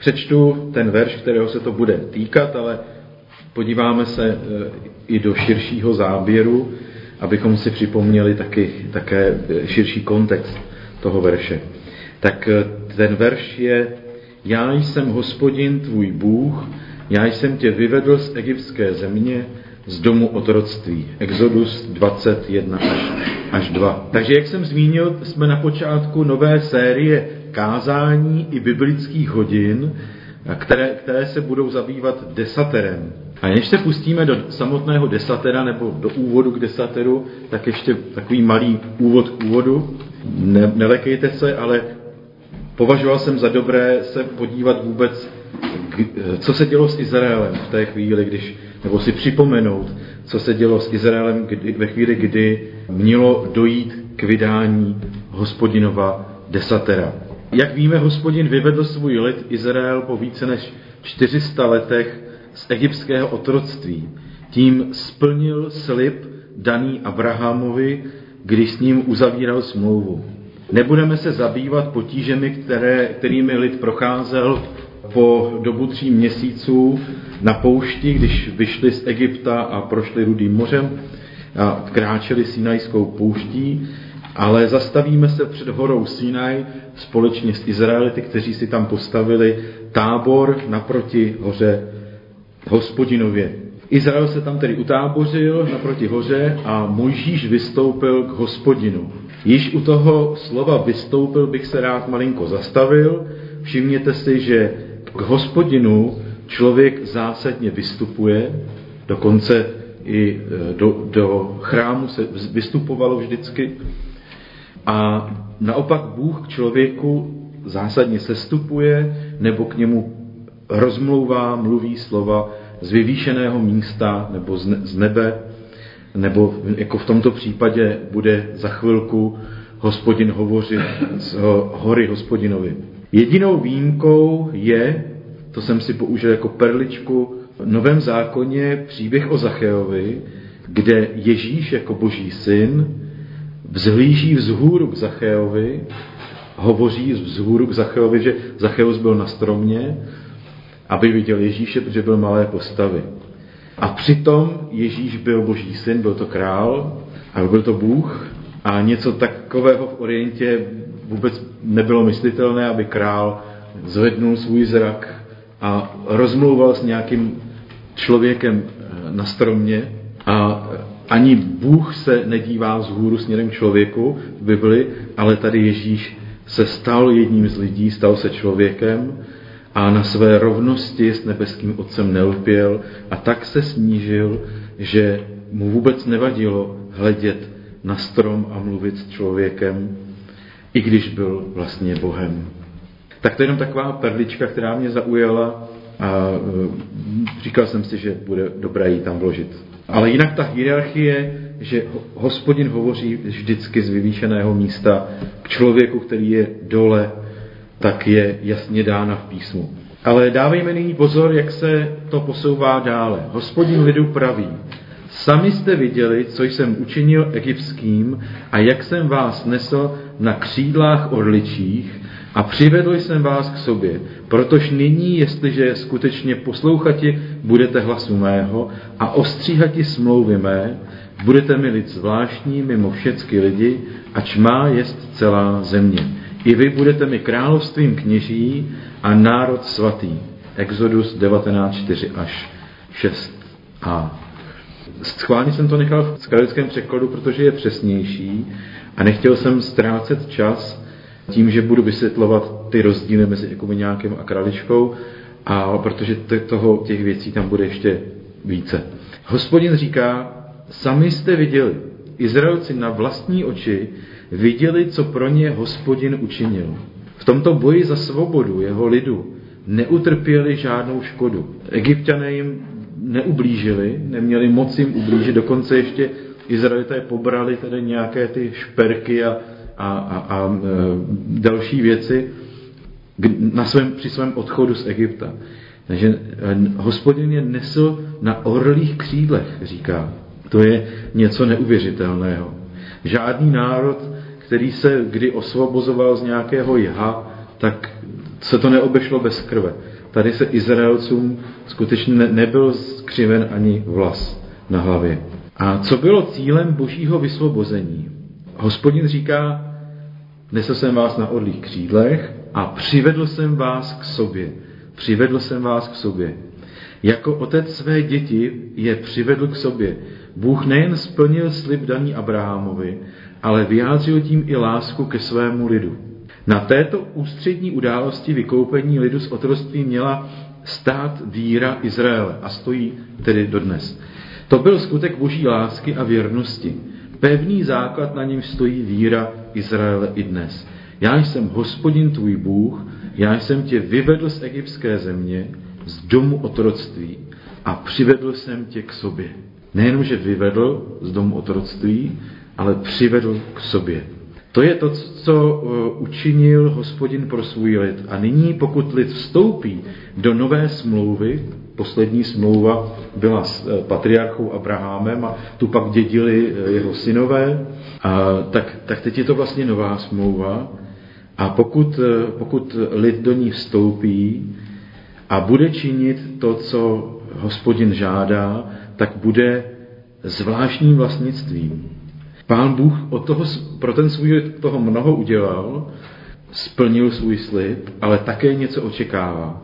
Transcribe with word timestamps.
Přečtu 0.00 0.70
ten 0.74 0.90
verš, 0.90 1.14
kterého 1.14 1.48
se 1.48 1.60
to 1.60 1.72
bude 1.72 1.98
týkat, 2.10 2.56
ale 2.56 2.78
podíváme 3.52 4.06
se 4.06 4.28
e, 4.28 4.36
i 5.06 5.18
do 5.18 5.34
širšího 5.34 5.94
záběru, 5.94 6.72
abychom 7.20 7.56
si 7.56 7.70
připomněli 7.70 8.34
taky, 8.34 8.70
také 8.92 9.40
širší 9.66 10.00
kontext 10.00 10.58
toho 11.00 11.20
verše. 11.20 11.60
Tak 12.20 12.48
e, 12.48 12.64
ten 12.96 13.16
verš 13.16 13.58
je 13.58 13.86
Já 14.44 14.72
jsem 14.72 15.08
hospodin 15.08 15.80
tvůj 15.80 16.12
Bůh, 16.12 16.68
já 17.10 17.26
jsem 17.26 17.56
tě 17.56 17.70
vyvedl 17.70 18.18
z 18.18 18.36
egyptské 18.36 18.94
země, 18.94 19.46
z 19.86 20.00
domu 20.00 20.26
otroctví. 20.26 21.06
Exodus 21.18 21.86
21 21.86 22.78
až, 22.78 23.12
až 23.52 23.70
2. 23.70 24.08
Takže, 24.12 24.32
jak 24.34 24.46
jsem 24.46 24.64
zmínil, 24.64 25.20
jsme 25.22 25.46
na 25.46 25.56
počátku 25.56 26.24
nové 26.24 26.60
série 26.60 27.39
kázání 27.50 28.46
i 28.50 28.60
biblických 28.60 29.30
hodin, 29.30 29.92
které, 30.58 30.88
které 30.88 31.26
se 31.26 31.40
budou 31.40 31.70
zabývat 31.70 32.32
desaterem. 32.34 33.12
A 33.42 33.48
než 33.48 33.66
se 33.66 33.78
pustíme 33.78 34.26
do 34.26 34.36
samotného 34.48 35.06
desatera 35.06 35.64
nebo 35.64 35.96
do 36.00 36.08
úvodu 36.08 36.50
k 36.50 36.58
desateru, 36.58 37.26
tak 37.50 37.66
ještě 37.66 37.94
takový 37.94 38.42
malý 38.42 38.80
úvod 38.98 39.28
k 39.28 39.44
úvodu. 39.44 39.96
Ne, 40.38 40.72
nelekejte 40.74 41.30
se, 41.30 41.56
ale 41.56 41.80
považoval 42.76 43.18
jsem 43.18 43.38
za 43.38 43.48
dobré 43.48 43.98
se 44.02 44.24
podívat 44.24 44.84
vůbec, 44.84 45.30
co 46.38 46.54
se 46.54 46.66
dělo 46.66 46.88
s 46.88 46.98
Izraelem 46.98 47.54
v 47.54 47.68
té 47.68 47.86
chvíli, 47.86 48.24
když, 48.24 48.54
nebo 48.84 49.00
si 49.00 49.12
připomenout, 49.12 49.86
co 50.24 50.40
se 50.40 50.54
dělo 50.54 50.80
s 50.80 50.92
Izraelem 50.92 51.46
kdy, 51.46 51.72
ve 51.72 51.86
chvíli, 51.86 52.14
kdy 52.14 52.68
mělo 52.88 53.48
dojít 53.54 54.04
k 54.16 54.22
vydání 54.22 55.00
hospodinova 55.30 56.32
desatera. 56.48 57.12
Jak 57.52 57.74
víme, 57.74 57.98
hospodin 57.98 58.48
vyvedl 58.48 58.84
svůj 58.84 59.18
lid 59.18 59.46
Izrael 59.48 60.02
po 60.02 60.16
více 60.16 60.46
než 60.46 60.72
400 61.02 61.66
letech 61.66 62.20
z 62.54 62.66
egyptského 62.70 63.28
otroctví. 63.28 64.08
Tím 64.50 64.88
splnil 64.92 65.70
slib 65.70 66.14
daný 66.56 67.00
Abrahamovi, 67.04 68.04
když 68.44 68.70
s 68.70 68.80
ním 68.80 69.10
uzavíral 69.10 69.62
smlouvu. 69.62 70.24
Nebudeme 70.72 71.16
se 71.16 71.32
zabývat 71.32 71.88
potížemi, 71.88 72.50
které, 72.50 73.06
kterými 73.06 73.56
lid 73.56 73.80
procházel 73.80 74.62
po 75.12 75.58
dobu 75.62 75.86
tří 75.86 76.10
měsíců 76.10 77.00
na 77.42 77.54
poušti, 77.54 78.14
když 78.14 78.50
vyšli 78.56 78.92
z 78.92 79.06
Egypta 79.06 79.60
a 79.60 79.80
prošli 79.80 80.24
Rudým 80.24 80.54
mořem 80.54 81.00
a 81.58 81.84
kráčeli 81.92 82.44
Sinajskou 82.44 83.04
pouští, 83.04 83.88
ale 84.36 84.68
zastavíme 84.68 85.28
se 85.28 85.44
před 85.44 85.68
horou 85.68 86.06
Sinaj 86.06 86.66
společně 86.94 87.54
s 87.54 87.68
Izraelity, 87.68 88.22
kteří 88.22 88.54
si 88.54 88.66
tam 88.66 88.86
postavili 88.86 89.58
tábor 89.92 90.56
naproti 90.68 91.36
hoře 91.40 91.88
hospodinově. 92.68 93.52
Izrael 93.90 94.28
se 94.28 94.40
tam 94.40 94.58
tedy 94.58 94.74
utábořil 94.74 95.68
naproti 95.72 96.06
hoře 96.06 96.60
a 96.64 96.86
Mojžíš 96.86 97.48
vystoupil 97.48 98.24
k 98.24 98.28
hospodinu. 98.28 99.12
Již 99.44 99.74
u 99.74 99.80
toho 99.80 100.36
slova 100.36 100.82
vystoupil 100.82 101.46
bych 101.46 101.66
se 101.66 101.80
rád 101.80 102.08
malinko 102.08 102.46
zastavil. 102.46 103.26
Všimněte 103.62 104.14
si, 104.14 104.40
že 104.40 104.74
k 105.16 105.20
hospodinu 105.20 106.18
člověk 106.46 107.06
zásadně 107.06 107.70
vystupuje, 107.70 108.66
dokonce 109.08 109.66
i 110.04 110.40
e, 110.40 110.74
do, 110.74 111.06
do 111.10 111.58
chrámu 111.60 112.08
se 112.08 112.26
vystupovalo 112.52 113.16
vždycky. 113.16 113.72
A 114.86 115.30
naopak 115.60 116.00
Bůh 116.00 116.40
k 116.40 116.48
člověku 116.48 117.36
zásadně 117.64 118.20
sestupuje 118.20 119.16
nebo 119.40 119.64
k 119.64 119.76
němu 119.76 120.16
rozmlouvá, 120.68 121.56
mluví 121.56 121.96
slova 121.96 122.50
z 122.80 122.92
vyvýšeného 122.92 123.58
místa 123.58 124.28
nebo 124.32 124.56
z 124.56 124.96
nebe, 124.96 125.38
nebo 126.14 126.54
jako 126.76 126.98
v 126.98 127.06
tomto 127.06 127.30
případě 127.30 127.98
bude 128.12 128.48
za 128.54 128.68
chvilku 128.68 129.38
hospodin 129.78 130.30
hovořit 130.30 130.80
z 131.16 131.36
hory 131.72 132.06
hospodinovi. 132.06 132.76
Jedinou 133.12 133.60
výjimkou 133.60 134.50
je, 134.52 135.04
to 135.50 135.60
jsem 135.60 135.80
si 135.80 135.94
použil 135.94 136.30
jako 136.30 136.48
perličku, 136.48 137.34
v 137.58 137.66
Novém 137.66 138.00
zákoně 138.00 138.84
příběh 138.88 139.30
o 139.30 139.38
Zacheovi, 139.38 140.20
kde 140.68 141.08
Ježíš 141.14 141.72
jako 141.72 141.94
boží 141.94 142.30
syn 142.30 142.99
vzhlíží 143.70 144.34
vzhůru 144.34 144.86
k 144.86 144.96
Zacheovi, 144.96 145.80
hovoří 146.56 147.12
vzhůru 147.12 147.66
k 147.66 147.72
Zacheovi, 147.72 148.22
že 148.22 148.34
Zacheus 148.58 148.98
byl 148.98 149.14
na 149.14 149.26
stromě, 149.26 149.96
aby 150.88 151.12
viděl 151.12 151.38
Ježíše, 151.38 151.80
protože 151.80 152.02
byl 152.02 152.16
malé 152.16 152.46
postavy. 152.46 153.02
A 153.78 153.88
přitom 153.88 154.68
Ježíš 154.70 155.16
byl 155.16 155.42
boží 155.42 155.74
syn, 155.74 156.02
byl 156.02 156.14
to 156.14 156.26
král, 156.26 157.00
a 157.34 157.44
byl 157.44 157.62
to 157.62 157.72
Bůh 157.72 158.30
a 158.64 158.80
něco 158.80 159.12
takového 159.12 159.86
v 159.86 160.00
Orientě 160.00 160.66
vůbec 161.08 161.46
nebylo 161.62 162.04
myslitelné, 162.04 162.68
aby 162.68 162.84
král 162.84 163.42
zvednul 163.84 164.36
svůj 164.36 164.64
zrak 164.64 165.14
a 165.60 165.96
rozmlouval 166.06 166.74
s 166.74 166.82
nějakým 166.82 167.42
člověkem 167.94 168.62
eh, 168.62 168.84
na 169.10 169.24
stromě 169.24 169.92
a 170.26 170.69
ani 171.10 171.36
Bůh 171.36 171.96
se 171.96 172.22
nedívá 172.26 172.78
vzhůru 172.78 173.18
směrem 173.18 173.48
k 173.48 173.52
člověku 173.52 174.18
v 174.40 174.44
Bibli, 174.44 174.86
ale 175.16 175.36
tady 175.36 175.66
Ježíš 175.66 176.16
se 176.46 176.66
stal 176.66 177.10
jedním 177.10 177.48
z 177.48 177.58
lidí, 177.58 177.90
stal 177.90 178.16
se 178.16 178.30
člověkem 178.30 179.18
a 179.74 179.90
na 179.90 180.02
své 180.02 180.38
rovnosti 180.38 181.14
s 181.14 181.24
nebeským 181.24 181.74
Otcem 181.78 182.12
nelpěl 182.12 182.80
a 183.10 183.16
tak 183.16 183.44
se 183.44 183.62
snížil, 183.62 184.42
že 184.78 185.26
mu 185.52 185.70
vůbec 185.70 186.06
nevadilo 186.06 186.76
hledět 186.90 187.48
na 187.84 187.96
strom 187.96 188.46
a 188.50 188.58
mluvit 188.58 188.98
s 188.98 189.08
člověkem, 189.08 189.96
i 190.74 190.80
když 190.80 191.08
byl 191.08 191.44
vlastně 191.54 191.94
Bohem. 191.94 192.48
Tak 193.20 193.36
to 193.36 193.42
je 193.42 193.44
jenom 193.44 193.58
taková 193.58 193.92
perlička, 193.92 194.46
která 194.46 194.78
mě 194.78 194.90
zaujala 194.90 195.68
a 195.98 196.28
e, 196.28 197.42
říkal 197.42 197.66
jsem 197.66 197.84
si, 197.84 197.98
že 197.98 198.16
bude 198.26 198.48
dobré 198.60 198.90
ji 198.90 199.00
tam 199.00 199.18
vložit. 199.18 199.69
Ale 199.92 200.10
jinak 200.10 200.34
ta 200.34 200.42
hierarchie, 200.42 201.32
že 201.60 201.82
hospodin 202.14 202.68
hovoří 202.68 203.16
vždycky 203.16 203.82
z 203.82 203.88
vyvýšeného 203.88 204.54
místa 204.54 205.06
k 205.42 205.48
člověku, 205.48 205.98
který 205.98 206.30
je 206.30 206.46
dole, 206.62 207.10
tak 207.78 208.06
je 208.06 208.38
jasně 208.42 208.82
dána 208.82 209.16
v 209.16 209.24
písmu. 209.24 209.70
Ale 210.04 210.30
dávejme 210.30 210.72
nyní 210.72 210.94
pozor, 210.94 211.32
jak 211.32 211.50
se 211.50 211.96
to 212.10 212.20
posouvá 212.20 212.78
dále. 212.78 213.20
Hospodin 213.32 213.82
lidu 213.82 214.04
praví, 214.04 214.48
sami 215.08 215.52
jste 215.52 215.76
viděli, 215.76 216.24
co 216.24 216.44
jsem 216.44 216.76
učinil 216.78 217.30
egyptským 217.32 218.20
a 218.52 218.58
jak 218.58 218.82
jsem 218.82 219.08
vás 219.08 219.44
nesl 219.44 219.98
na 220.18 220.32
křídlách 220.32 221.12
orličích 221.12 222.00
a 222.34 222.42
přivedl 222.42 222.94
jsem 222.94 223.22
vás 223.22 223.50
k 223.50 223.58
sobě, 223.58 224.00
protože 224.28 224.74
nyní, 224.74 225.18
jestliže 225.18 225.76
skutečně 225.76 226.34
poslouchati 226.34 227.18
budete 227.44 227.80
hlasu 227.80 228.16
mého 228.16 228.68
a 228.98 229.12
ostříhati 229.12 229.84
smlouvy 229.84 230.38
mé, 230.38 230.78
budete 231.24 231.56
mi 231.56 231.68
lid 231.68 231.88
zvláštní 231.88 232.62
mimo 232.62 232.90
všecky 232.90 233.40
lidi, 233.40 233.80
ač 234.14 234.36
má 234.36 234.68
jest 234.68 235.14
celá 235.14 235.62
země. 235.62 236.08
I 236.44 236.54
vy 236.54 236.70
budete 236.70 237.06
mi 237.06 237.18
královstvím 237.18 237.96
kněží 237.96 238.68
a 239.02 239.14
národ 239.14 239.64
svatý. 239.64 240.10
Exodus 240.56 241.18
19.4 241.18 242.10
až 242.16 242.50
6a. 243.02 244.10
Schválně 245.02 245.52
jsem 245.52 245.68
to 245.68 245.76
nechal 245.76 246.02
v 246.02 246.22
skralickém 246.22 246.68
překladu, 246.68 247.08
protože 247.08 247.44
je 247.44 247.52
přesnější 247.52 248.46
a 248.96 249.04
nechtěl 249.04 249.36
jsem 249.36 249.62
ztrácet 249.62 250.28
čas 250.28 250.89
tím, 251.30 251.50
že 251.50 251.62
budu 251.62 251.82
vysvětlovat 251.82 252.68
ty 252.70 252.82
rozdíly 252.82 253.26
mezi 253.26 253.56
nějakým 253.74 254.16
a 254.20 254.24
kraličkou, 254.24 254.94
a 255.46 255.78
protože 255.78 256.16
toho, 256.46 256.82
těch 256.86 257.04
věcí 257.04 257.32
tam 257.32 257.48
bude 257.48 257.64
ještě 257.64 258.00
více. 258.44 258.82
Hospodin 259.26 259.76
říká, 259.76 260.32
sami 260.70 261.10
jste 261.10 261.36
viděli, 261.36 261.74
Izraelci 262.18 262.74
na 262.74 262.90
vlastní 262.90 263.44
oči 263.44 263.88
viděli, 264.32 264.86
co 264.86 265.04
pro 265.04 265.28
ně 265.28 265.50
hospodin 265.50 266.18
učinil. 266.20 266.74
V 267.16 267.24
tomto 267.24 267.54
boji 267.54 267.84
za 267.84 267.96
svobodu 267.96 268.60
jeho 268.60 268.86
lidu 268.86 269.34
neutrpěli 269.66 270.56
žádnou 270.56 271.02
škodu. 271.02 271.54
Egyptiané 271.70 272.32
jim 272.32 272.62
neublížili, 273.02 274.00
neměli 274.04 274.48
moc 274.48 274.78
jim 274.78 274.96
ublížit, 274.96 275.34
dokonce 275.34 275.76
ještě 275.76 276.10
Izraelité 276.48 277.00
pobrali 277.00 277.56
tedy 277.56 277.82
nějaké 277.82 278.28
ty 278.28 278.50
šperky 278.54 279.24
a, 279.24 279.36
a, 279.80 279.98
a, 279.98 280.16
a 280.18 280.46
e, 280.46 280.58
další 281.26 281.82
věci 281.82 282.28
na 283.52 283.64
svém, 283.64 283.92
při 283.92 284.10
svém 284.10 284.32
odchodu 284.34 284.74
z 284.74 284.86
Egypta. 284.86 285.32
Takže 285.86 286.08
e, 286.08 286.56
hospodin 286.76 287.32
je 287.32 287.40
nesl 287.40 288.04
na 288.22 288.46
orlých 288.46 288.96
křídlech, 288.96 289.46
říká. 289.62 290.12
To 290.48 290.62
je 290.62 290.88
něco 291.14 291.46
neuvěřitelného. 291.46 292.54
Žádný 293.04 293.50
národ, 293.50 294.10
který 294.38 294.72
se 294.72 295.04
kdy 295.10 295.30
osvobozoval 295.30 296.16
z 296.16 296.22
nějakého 296.22 296.76
jha, 296.76 297.30
tak 297.58 297.90
se 298.40 298.58
to 298.58 298.70
neobešlo 298.70 299.20
bez 299.20 299.40
krve. 299.40 299.72
Tady 300.10 300.32
se 300.32 300.44
Izraelcům 300.44 301.38
skutečně 301.66 302.14
nebyl 302.14 302.72
skřiven 302.72 303.48
ani 303.50 303.82
vlas 303.86 304.44
na 304.70 304.80
hlavě. 304.80 305.18
A 305.56 305.78
co 305.78 305.96
bylo 305.96 306.22
cílem 306.22 306.72
božího 306.72 307.18
vysvobození? 307.18 308.08
Hospodin 308.56 309.08
říká, 309.08 309.69
nesl 310.52 310.74
jsem 310.74 310.94
vás 310.94 311.16
na 311.16 311.28
odlých 311.28 311.60
křídlech 311.60 312.32
a 312.54 312.64
přivedl 312.64 313.26
jsem 313.26 313.56
vás 313.56 313.92
k 313.92 314.04
sobě. 314.04 314.52
Přivedl 314.94 315.38
jsem 315.38 315.62
vás 315.62 315.88
k 315.88 315.94
sobě. 315.94 316.34
Jako 317.02 317.34
otec 317.34 317.76
své 317.76 318.02
děti 318.02 318.52
je 318.74 318.96
přivedl 318.96 319.46
k 319.46 319.56
sobě. 319.56 319.96
Bůh 320.36 320.66
nejen 320.66 320.96
splnil 320.96 321.50
slib 321.50 321.80
daní 321.80 322.14
Abrahamovi, 322.14 322.98
ale 323.42 323.64
vyjádřil 323.64 324.20
tím 324.20 324.44
i 324.46 324.56
lásku 324.56 325.04
ke 325.04 325.18
svému 325.18 325.66
lidu. 325.66 325.96
Na 326.46 326.60
této 326.60 327.08
ústřední 327.14 327.70
události 327.70 328.32
vykoupení 328.32 328.98
lidu 328.98 329.20
z 329.20 329.32
otroství 329.32 329.84
měla 329.84 330.28
stát 330.64 331.22
víra 331.26 331.78
Izraele 331.82 332.36
a 332.42 332.48
stojí 332.48 332.92
tedy 333.22 333.46
dodnes. 333.46 334.00
To 334.48 334.58
byl 334.58 334.78
skutek 334.78 335.18
boží 335.18 335.46
lásky 335.46 335.96
a 335.96 336.04
věrnosti. 336.04 336.74
Pevný 337.20 337.62
základ, 337.62 338.14
na 338.14 338.24
něm 338.24 338.42
stojí 338.42 338.82
víra 338.82 339.32
Izraele 339.54 340.12
i 340.14 340.22
dnes. 340.22 340.66
Já 341.00 341.16
jsem 341.16 341.48
hospodin 341.48 342.10
tvůj 342.10 342.36
Bůh, 342.36 342.86
já 343.14 343.38
jsem 343.38 343.62
tě 343.62 343.80
vyvedl 343.80 344.30
z 344.30 344.42
egyptské 344.42 344.98
země, 344.98 345.48
z 345.86 346.06
domu 346.06 346.36
otroctví 346.36 347.18
a 347.64 347.74
přivedl 347.74 348.32
jsem 348.32 348.64
tě 348.64 348.82
k 348.82 348.92
sobě. 348.92 349.28
Nejenom, 349.74 350.04
že 350.04 350.16
vyvedl 350.16 350.98
z 351.00 351.12
domu 351.12 351.36
otroctví, 351.36 352.18
ale 352.58 352.74
přivedl 352.74 353.40
k 353.54 353.60
sobě. 353.60 354.02
To 354.52 354.62
je 354.62 354.74
to, 354.74 354.90
co 354.90 355.60
uh, 355.62 356.02
učinil 356.02 356.70
hospodin 356.70 357.28
pro 357.28 357.42
svůj 357.42 357.78
lid. 357.78 358.04
A 358.08 358.18
nyní, 358.18 358.54
pokud 358.54 358.94
lid 358.94 359.08
vstoupí 359.08 359.80
do 360.16 360.34
nové 360.34 360.68
smlouvy, 360.68 361.42
poslední 361.76 362.24
smlouva 362.24 362.96
byla 363.16 363.44
s 363.44 363.66
uh, 363.66 363.84
patriarchou 363.84 364.52
Abrahamem 364.52 365.24
a 365.24 365.34
tu 365.58 365.66
pak 365.66 365.90
dědili 365.90 366.52
uh, 366.52 366.68
jeho 366.74 366.94
synové, 366.94 367.66
a 368.02 368.42
tak, 368.50 368.76
tak 368.86 369.00
teď 369.00 369.18
je 369.18 369.24
to 369.24 369.34
vlastně 369.34 369.64
nová 369.66 369.98
smlouva. 369.98 370.72
A 371.38 371.48
pokud, 371.48 372.00
pokud 372.38 372.76
lid 372.90 373.20
do 373.20 373.32
ní 373.32 373.50
vstoupí 373.50 374.52
a 375.28 375.40
bude 375.40 375.70
činit 375.70 376.40
to, 376.40 376.54
co 376.54 377.10
hospodin 377.40 377.94
žádá, 377.94 378.70
tak 378.96 379.12
bude 379.22 379.64
zvláštním 380.22 380.96
vlastnictvím. 380.96 381.99
Pán 382.50 382.74
Bůh 382.74 382.92
od 383.10 383.26
toho, 383.26 383.44
pro 383.78 383.92
ten 383.92 384.10
svůj 384.10 384.42
toho 384.60 384.78
mnoho 384.78 385.16
udělal, 385.16 385.86
splnil 386.52 387.10
svůj 387.10 387.38
slib, 387.38 387.90
ale 388.00 388.18
také 388.18 388.54
něco 388.54 388.82
očekává. 388.82 389.62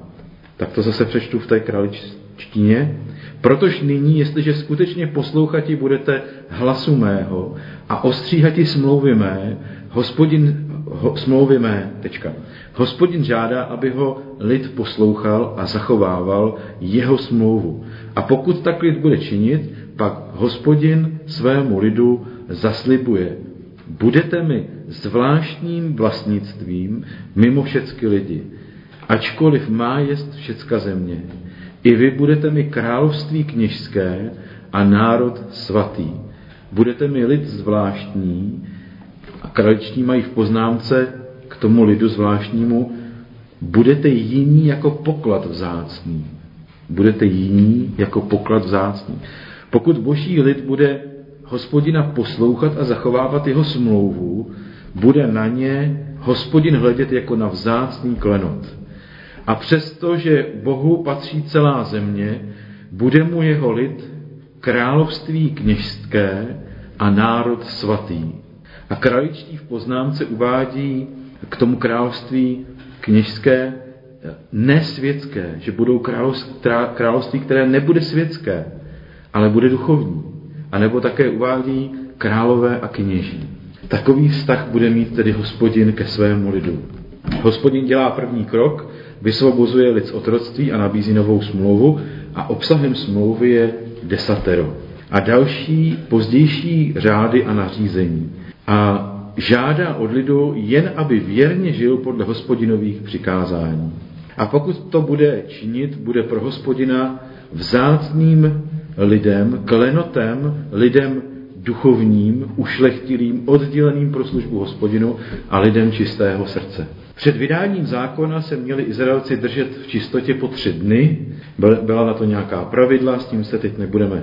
Tak 0.57 0.73
to 0.73 0.83
zase 0.83 1.05
přečtu 1.05 1.39
v 1.39 1.47
té 1.47 1.61
králičtině. 1.61 3.01
Protož 3.41 3.83
nyní, 3.83 4.19
jestliže 4.19 4.55
skutečně 4.55 5.07
poslouchati 5.07 5.77
budete 5.77 6.23
hlasu 6.49 6.97
mého 6.97 7.55
a 7.89 8.05
ostříhati 8.05 8.67
smlouvy 8.67 9.15
mé, 9.15 9.59
hospodin, 9.91 10.67
ho, 10.85 11.17
smlouvy 11.17 11.59
mé, 11.59 11.91
tečka. 12.01 12.33
Hospodin 12.75 13.25
žádá, 13.25 13.63
aby 13.63 13.91
ho 13.91 14.23
lid 14.39 14.75
poslouchal 14.75 15.55
a 15.57 15.67
zachovával 15.67 16.55
jeho 16.81 17.19
smlouvu. 17.19 17.85
A 18.17 18.23
pokud 18.23 18.61
tak 18.61 18.83
lid 18.83 18.99
bude 18.99 19.19
činit, 19.19 19.73
pak 19.97 20.13
hospodin 20.35 21.19
svému 21.27 21.79
lidu 21.79 22.27
zaslibuje, 22.49 23.37
budete 23.89 24.43
mi 24.43 24.67
zvláštním 24.89 25.97
vlastnictvím 25.97 27.05
mimo 27.35 27.63
všechny 27.63 28.09
lidi, 28.09 28.43
ačkoliv 29.09 29.69
má 29.69 29.99
jest 29.99 30.35
všecka 30.35 30.79
země. 30.79 31.23
I 31.85 31.95
vy 31.95 32.11
budete 32.11 32.51
mi 32.51 32.65
království 32.65 33.45
kněžské 33.45 34.31
a 34.73 34.85
národ 34.85 35.43
svatý. 35.51 36.11
Budete 36.73 37.09
mi 37.09 37.25
lid 37.25 37.45
zvláštní, 37.45 38.67
a 39.43 39.49
kraliční 39.49 40.03
mají 40.03 40.23
v 40.23 40.29
poznámce 40.29 41.09
k 41.49 41.57
tomu 41.57 41.85
lidu 41.85 42.09
zvláštnímu, 42.09 42.93
budete 43.61 44.09
jiní 44.09 44.67
jako 44.67 44.91
poklad 44.91 45.47
vzácný. 45.47 46.27
Budete 46.89 47.25
jiní 47.25 47.95
jako 47.99 48.21
poklad 48.21 48.65
vzácný. 48.65 49.15
Pokud 49.71 49.99
boží 49.99 50.41
lid 50.41 50.61
bude 50.61 51.01
hospodina 51.47 52.03
poslouchat 52.03 52.73
a 52.79 52.85
zachovávat 52.85 53.47
jeho 53.47 53.65
smlouvu, 53.65 54.51
bude 54.95 55.27
na 55.27 55.47
ně 55.47 56.07
hospodin 56.19 56.77
hledět 56.77 57.13
jako 57.13 57.37
na 57.37 57.49
vzácný 57.49 58.17
klenot. 58.17 58.77
A 59.47 59.55
přesto, 59.55 60.17
že 60.17 60.47
Bohu 60.63 61.03
patří 61.03 61.43
celá 61.43 61.85
země, 61.85 62.41
bude 62.93 63.25
mu 63.25 63.43
jeho 63.43 63.73
lid 63.73 64.11
království 64.61 65.51
kněžské 65.51 66.57
a 66.99 67.11
národ 67.11 67.65
svatý. 67.65 68.33
A 68.91 68.97
kraličtí 68.97 69.57
v 69.57 69.63
poznámce 69.63 70.25
uvádí 70.25 71.07
k 71.49 71.57
tomu 71.57 71.77
království 71.77 72.67
kněžské 73.01 73.73
nesvětské, 74.53 75.55
že 75.59 75.73
budou 75.73 75.99
království, 76.95 77.41
které 77.41 77.67
nebude 77.67 78.01
světské, 78.01 78.65
ale 79.33 79.49
bude 79.49 79.69
duchovní. 79.69 80.36
A 80.73 80.79
nebo 80.79 81.01
také 81.01 81.29
uvádí 81.31 81.91
králové 82.19 82.81
a 82.81 82.89
kněží. 82.89 83.49
Takový 83.89 84.29
vztah 84.29 84.69
bude 84.71 84.91
mít 84.91 85.15
tedy 85.17 85.33
hospodin 85.33 85.93
ke 85.93 86.05
svému 86.05 86.51
lidu. 86.51 86.83
Hospodin 87.43 87.87
dělá 87.87 88.11
první 88.11 88.45
krok, 88.45 88.91
vysvobozuje 89.23 89.91
lid 89.91 90.07
z 90.07 90.13
otroctví 90.13 90.73
a 90.73 90.79
nabízí 90.79 91.13
novou 91.15 91.43
smlouvu 91.43 92.01
a 92.35 92.51
obsahem 92.51 92.95
smlouvy 92.95 93.51
je 93.51 93.75
desatero. 94.03 94.75
A 95.11 95.21
další 95.21 95.99
pozdější 96.09 96.95
řády 96.97 97.45
a 97.45 97.55
nařízení. 97.55 98.33
A 98.67 99.13
žádá 99.37 99.95
od 99.95 100.13
lidu 100.13 100.53
jen, 100.57 100.93
aby 100.97 101.21
věrně 101.21 101.73
žil 101.73 101.97
podle 101.97 102.25
hospodinových 102.25 103.01
přikázání. 103.03 103.93
A 104.37 104.47
pokud 104.47 104.79
to 104.91 105.03
bude 105.03 105.43
činit, 105.49 105.97
bude 105.97 106.23
pro 106.23 106.41
hospodina 106.41 107.25
vzácným 107.53 108.63
lidem, 108.99 109.63
klenotem, 109.65 110.67
lidem 110.73 111.23
duchovním, 111.57 112.53
ušlechtilým, 112.57 113.43
odděleným 113.47 114.13
pro 114.13 114.25
službu 114.25 114.59
hospodinu 114.59 115.17
a 115.51 115.59
lidem 115.59 115.93
čistého 115.93 116.47
srdce. 116.47 116.87
Před 117.15 117.37
vydáním 117.37 117.87
zákona 117.87 118.41
se 118.41 118.57
měli 118.57 118.83
Izraelci 118.83 119.37
držet 119.37 119.69
v 119.83 119.87
čistotě 119.87 120.35
po 120.35 120.49
tři 120.49 120.73
dny. 120.73 121.19
Byla 121.83 122.07
na 122.07 122.15
to 122.15 122.25
nějaká 122.25 122.65
pravidla, 122.65 123.19
s 123.19 123.27
tím 123.27 123.45
se 123.45 123.59
teď 123.59 123.79
nebudeme 123.79 124.23